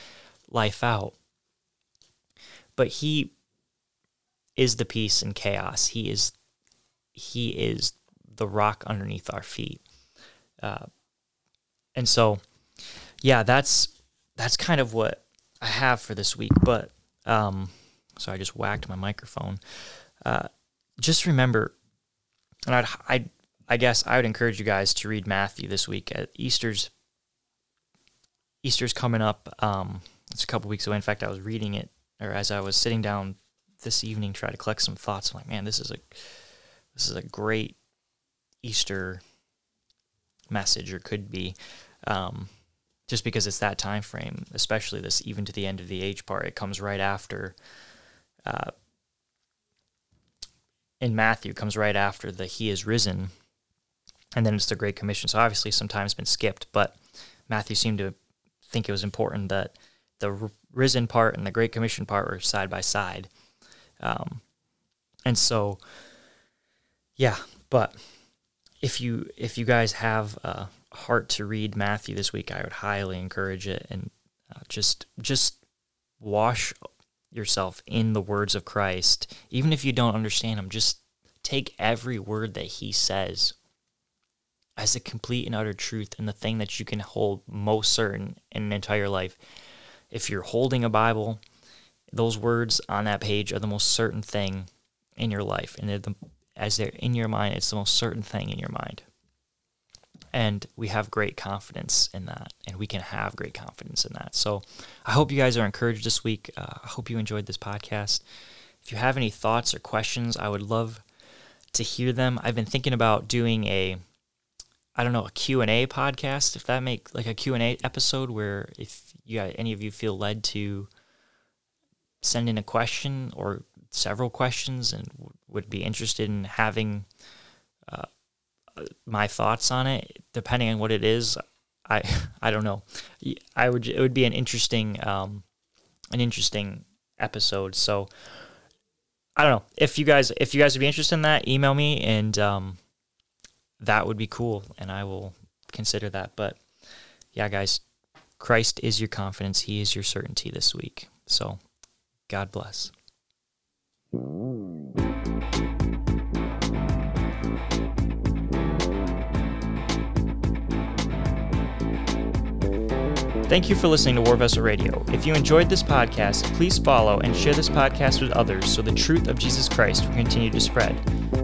life 0.50 0.84
out. 0.84 1.14
But 2.76 2.88
he 2.88 3.34
is 4.56 4.78
the 4.78 4.86
peace 4.86 5.22
in 5.22 5.34
chaos. 5.34 5.88
He 5.88 6.10
is 6.10 6.34
he 7.12 7.50
is 7.50 7.94
the 8.36 8.48
rock 8.48 8.84
underneath 8.88 9.34
our 9.34 9.44
feet. 9.44 9.82
Uh, 10.62 10.86
and 11.96 12.08
so, 12.08 12.40
yeah, 13.22 13.44
that's 13.44 13.90
that's 14.36 14.58
kind 14.58 14.82
of 14.82 14.94
what 14.94 15.26
I 15.62 15.68
have 15.68 16.02
for 16.02 16.16
this 16.16 16.38
week. 16.38 16.52
But 16.64 16.92
um, 17.26 17.70
so 18.18 18.32
I 18.32 18.38
just 18.38 18.56
whacked 18.56 18.90
my 18.90 18.96
microphone. 18.96 19.60
Uh, 20.26 20.48
just 21.00 21.26
remember, 21.26 21.76
and 22.66 22.76
I'd, 22.76 22.88
I, 23.08 23.26
I 23.68 23.78
guess 23.78 24.06
I 24.06 24.16
would 24.16 24.26
encourage 24.26 24.60
you 24.60 24.66
guys 24.66 24.94
to 24.96 25.08
read 25.08 25.28
Matthew 25.28 25.68
this 25.68 25.88
week. 25.88 26.12
At 26.14 26.30
Easter's 26.36 26.90
Easter's 28.64 28.94
coming 28.94 29.22
up. 29.22 29.54
Um, 29.60 30.02
it's 30.32 30.44
a 30.44 30.48
couple 30.48 30.70
weeks 30.70 30.86
away. 30.86 30.98
In 30.98 31.02
fact, 31.02 31.24
I 31.24 31.30
was 31.30 31.40
reading 31.40 31.74
it, 31.74 31.90
or 32.20 32.32
as 32.32 32.52
I 32.52 32.60
was 32.60 32.76
sitting 32.76 33.02
down 33.02 33.36
this 33.84 34.04
evening, 34.04 34.34
trying 34.34 34.52
to 34.52 34.58
collect 34.58 34.82
some 34.82 34.96
thoughts. 34.96 35.32
I'm 35.32 35.40
like, 35.40 35.48
man, 35.48 35.64
this 35.64 35.80
is 35.80 35.92
a 35.92 35.98
this 36.94 37.10
is 37.10 37.16
a 37.16 37.22
great 37.22 37.78
Easter 38.62 39.22
message, 40.50 40.92
or 40.92 41.00
could 41.00 41.32
be, 41.32 41.56
um, 42.08 42.50
just 43.08 43.24
because 43.24 43.48
it's 43.48 43.60
that 43.60 43.78
time 43.78 44.02
frame. 44.02 44.46
Especially 44.54 45.00
this, 45.00 45.22
even 45.26 45.46
to 45.46 45.54
the 45.54 45.66
end 45.66 45.80
of 45.80 45.88
the 45.88 46.02
age 46.02 46.26
part, 46.26 46.46
it 46.46 46.56
comes 46.56 46.82
right 46.82 47.00
after. 47.00 47.56
Uh, 48.46 48.72
in 51.02 51.16
Matthew 51.16 51.54
comes 51.54 51.78
right 51.78 51.96
after 51.96 52.32
the 52.32 52.46
He 52.46 52.70
is 52.70 52.86
risen, 52.86 53.30
and 54.36 54.46
then 54.46 54.56
it's 54.56 54.66
the 54.66 54.76
Great 54.76 54.96
Commission. 54.96 55.28
So 55.28 55.40
obviously, 55.40 55.72
sometimes 55.72 56.12
it's 56.12 56.16
been 56.16 56.26
skipped, 56.26 56.68
but 56.72 56.96
Matthew 57.48 57.76
seemed 57.76 58.00
to 58.00 58.14
think 58.64 58.88
it 58.88 58.92
was 58.92 59.04
important 59.04 59.50
that 59.50 59.76
the 60.20 60.52
risen 60.72 61.08
part 61.08 61.36
and 61.36 61.46
the 61.46 61.52
Great 61.52 61.72
Commission 61.72 62.06
part 62.06 62.30
were 62.30 62.40
side 62.40 62.70
by 62.70 62.82
side. 62.82 63.30
Um, 64.02 64.42
and 65.26 65.38
so, 65.38 65.80
yeah, 67.16 67.38
but 67.70 67.94
if 68.82 69.02
you 69.02 69.30
if 69.38 69.58
you 69.58 69.66
guys 69.66 69.94
have 69.94 70.38
a 70.44 70.70
heart 70.94 71.30
to 71.30 71.46
read 71.46 71.76
Matthew 71.76 72.16
this 72.16 72.34
week, 72.34 72.52
I 72.52 72.62
would 72.62 72.74
highly 72.74 73.20
encourage 73.20 73.68
it 73.68 73.86
and 73.90 74.10
uh, 74.54 74.62
just 74.68 75.06
just 75.22 75.56
wash 76.20 76.74
yourself 77.32 77.82
in 77.86 78.14
the 78.14 78.22
words 78.22 78.56
of 78.56 78.66
Christ, 78.66 79.36
even 79.50 79.72
if 79.74 79.86
you 79.86 79.92
don't 79.92 80.16
understand 80.16 80.58
them. 80.58 80.70
Just 80.70 81.00
take 81.44 81.76
every 81.80 82.20
word 82.20 82.54
that 82.56 82.66
He 82.66 82.92
says 82.92 83.54
as 84.78 84.96
a 84.96 85.00
complete 85.00 85.46
and 85.46 85.56
utter 85.56 85.74
truth 85.74 86.16
and 86.18 86.28
the 86.28 86.34
thing 86.34 86.58
that 86.58 86.80
you 86.80 86.86
can 86.86 87.00
hold 87.00 87.42
most 87.48 87.92
certain 87.92 88.38
in 88.52 88.64
an 88.64 88.74
entire 88.74 89.10
life. 89.10 89.38
If 90.10 90.30
you're 90.30 90.42
holding 90.42 90.84
a 90.84 90.90
Bible, 90.90 91.40
those 92.12 92.38
words 92.38 92.82
on 92.90 93.06
that 93.06 93.22
page 93.22 93.52
are 93.54 93.60
the 93.60 93.68
most 93.68 93.90
certain 93.90 94.22
thing 94.22 94.70
in 95.16 95.32
your 95.32 95.44
life. 95.44 95.76
And 95.78 95.90
they're 95.90 96.00
the, 96.00 96.16
as 96.56 96.78
they're 96.78 96.88
in 96.96 97.14
your 97.14 97.28
mind, 97.28 97.56
it's 97.56 97.70
the 97.70 97.76
most 97.76 97.96
certain 97.96 98.22
thing 98.22 98.50
in 98.50 98.58
your 98.58 98.72
mind. 98.72 99.04
And 100.32 100.66
we 100.76 100.90
have 100.90 101.10
great 101.10 101.38
confidence 101.38 102.10
in 102.14 102.26
that, 102.26 102.54
and 102.68 102.78
we 102.78 102.88
can 102.88 103.02
have 103.02 103.36
great 103.36 103.54
confidence 103.54 104.06
in 104.06 104.14
that. 104.14 104.36
So 104.36 104.62
I 105.06 105.12
hope 105.12 105.32
you 105.32 105.38
guys 105.38 105.58
are 105.58 105.66
encouraged 105.66 106.06
this 106.06 106.24
week. 106.24 106.52
Uh, 106.56 106.80
I 106.84 106.88
hope 106.88 107.10
you 107.10 107.18
enjoyed 107.18 107.46
this 107.46 107.58
podcast. 107.58 108.22
If 108.84 108.92
you 108.92 108.98
have 108.98 109.18
any 109.18 109.30
thoughts 109.30 109.74
or 109.74 109.80
questions, 109.80 110.38
I 110.38 110.50
would 110.50 110.62
love 110.62 111.02
to 111.74 111.84
hear 111.84 112.14
them. 112.14 112.40
I've 112.44 112.56
been 112.56 112.66
thinking 112.66 112.94
about 112.94 113.28
doing 113.28 113.66
a 113.66 113.98
I 114.96 115.04
don't 115.04 115.14
know, 115.14 115.26
a 115.26 115.32
Q&A 115.32 115.88
podcast, 115.88 116.58
if 116.58 116.66
that 116.66 116.82
make 116.82 117.14
like 117.16 117.26
a 117.26 117.34
Q&A 117.34 117.78
episode 117.86 118.30
where 118.30 118.68
if 118.78 119.14
you 119.24 119.40
any 119.40 119.72
of 119.72 119.82
you 119.82 119.92
feel 119.92 120.18
led 120.18 120.44
to 120.46 120.90
send 122.22 122.50
in 122.50 122.58
a 122.58 122.64
question 122.64 123.32
or 123.34 123.64
several 123.92 124.30
questions 124.30 124.92
and 124.92 125.08
would 125.48 125.70
be 125.70 125.84
interested 125.84 126.30
in 126.30 126.44
having 126.44 127.06
uh, 127.90 128.04
my 129.06 129.28
thoughts 129.28 129.72
on 129.72 129.88
it, 129.88 130.24
depending 130.34 130.70
on 130.70 130.80
what 130.80 130.92
it 130.92 131.04
is, 131.04 131.38
I 131.90 132.02
I 132.42 132.52
don't 132.52 132.64
know. 132.64 132.84
I 133.56 133.70
would 133.70 133.88
it 133.88 134.00
would 134.00 134.14
be 134.14 134.26
an 134.26 134.34
interesting 134.34 134.98
um, 135.06 135.44
an 136.12 136.22
interesting 136.22 136.86
episode. 137.20 137.76
So 137.76 138.08
I 139.36 139.44
don't 139.44 139.52
know 139.52 139.64
if 139.78 139.98
you 139.98 140.06
guys 140.06 140.32
if 140.38 140.54
you 140.54 140.62
guys 140.62 140.76
would 140.76 140.82
be 140.82 140.88
interested 140.88 141.16
in 141.16 141.22
that, 141.24 141.48
email 141.48 141.74
me 141.74 142.02
and 142.02 142.38
um, 142.40 142.78
that 143.80 144.06
would 144.08 144.18
be 144.18 144.28
cool, 144.28 144.64
and 144.78 144.92
I 144.92 145.04
will 145.04 145.34
consider 145.72 146.10
that. 146.10 146.32
But 146.36 146.58
yeah, 147.34 147.50
guys, 147.50 147.82
Christ 148.38 148.80
is 148.84 149.00
your 149.00 149.08
confidence. 149.08 149.62
He 149.62 149.82
is 149.82 149.96
your 149.96 150.04
certainty 150.04 150.50
this 150.50 150.76
week. 150.76 151.10
So 151.28 151.60
God 152.28 152.52
bless. 152.52 152.92
Thank 163.50 163.68
you 163.68 163.76
for 163.76 163.88
listening 163.88 164.14
to 164.14 164.22
War 164.22 164.36
Vessel 164.36 164.62
Radio. 164.62 165.04
If 165.08 165.26
you 165.26 165.34
enjoyed 165.34 165.70
this 165.70 165.82
podcast, 165.82 166.44
please 166.54 166.78
follow 166.78 167.20
and 167.22 167.36
share 167.36 167.56
this 167.56 167.68
podcast 167.68 168.22
with 168.22 168.30
others 168.34 168.72
so 168.72 168.84
the 168.84 168.92
truth 168.92 169.28
of 169.28 169.40
Jesus 169.40 169.68
Christ 169.68 170.06
will 170.06 170.14
continue 170.14 170.52
to 170.52 170.60
spread. 170.60 170.96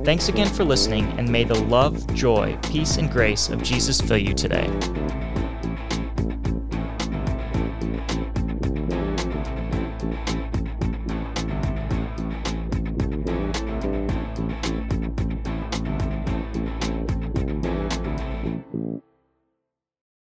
Thanks 0.06 0.30
again 0.30 0.48
for 0.48 0.64
listening, 0.64 1.06
and 1.18 1.28
may 1.28 1.46
the 1.46 1.60
love, 1.64 2.06
joy, 2.14 2.60
peace, 2.62 2.98
and 2.98 3.10
grace 3.10 3.50
of 3.50 3.64
Jesus 3.64 4.00
fill 4.00 4.20
you 4.20 4.36
today. 4.36 4.68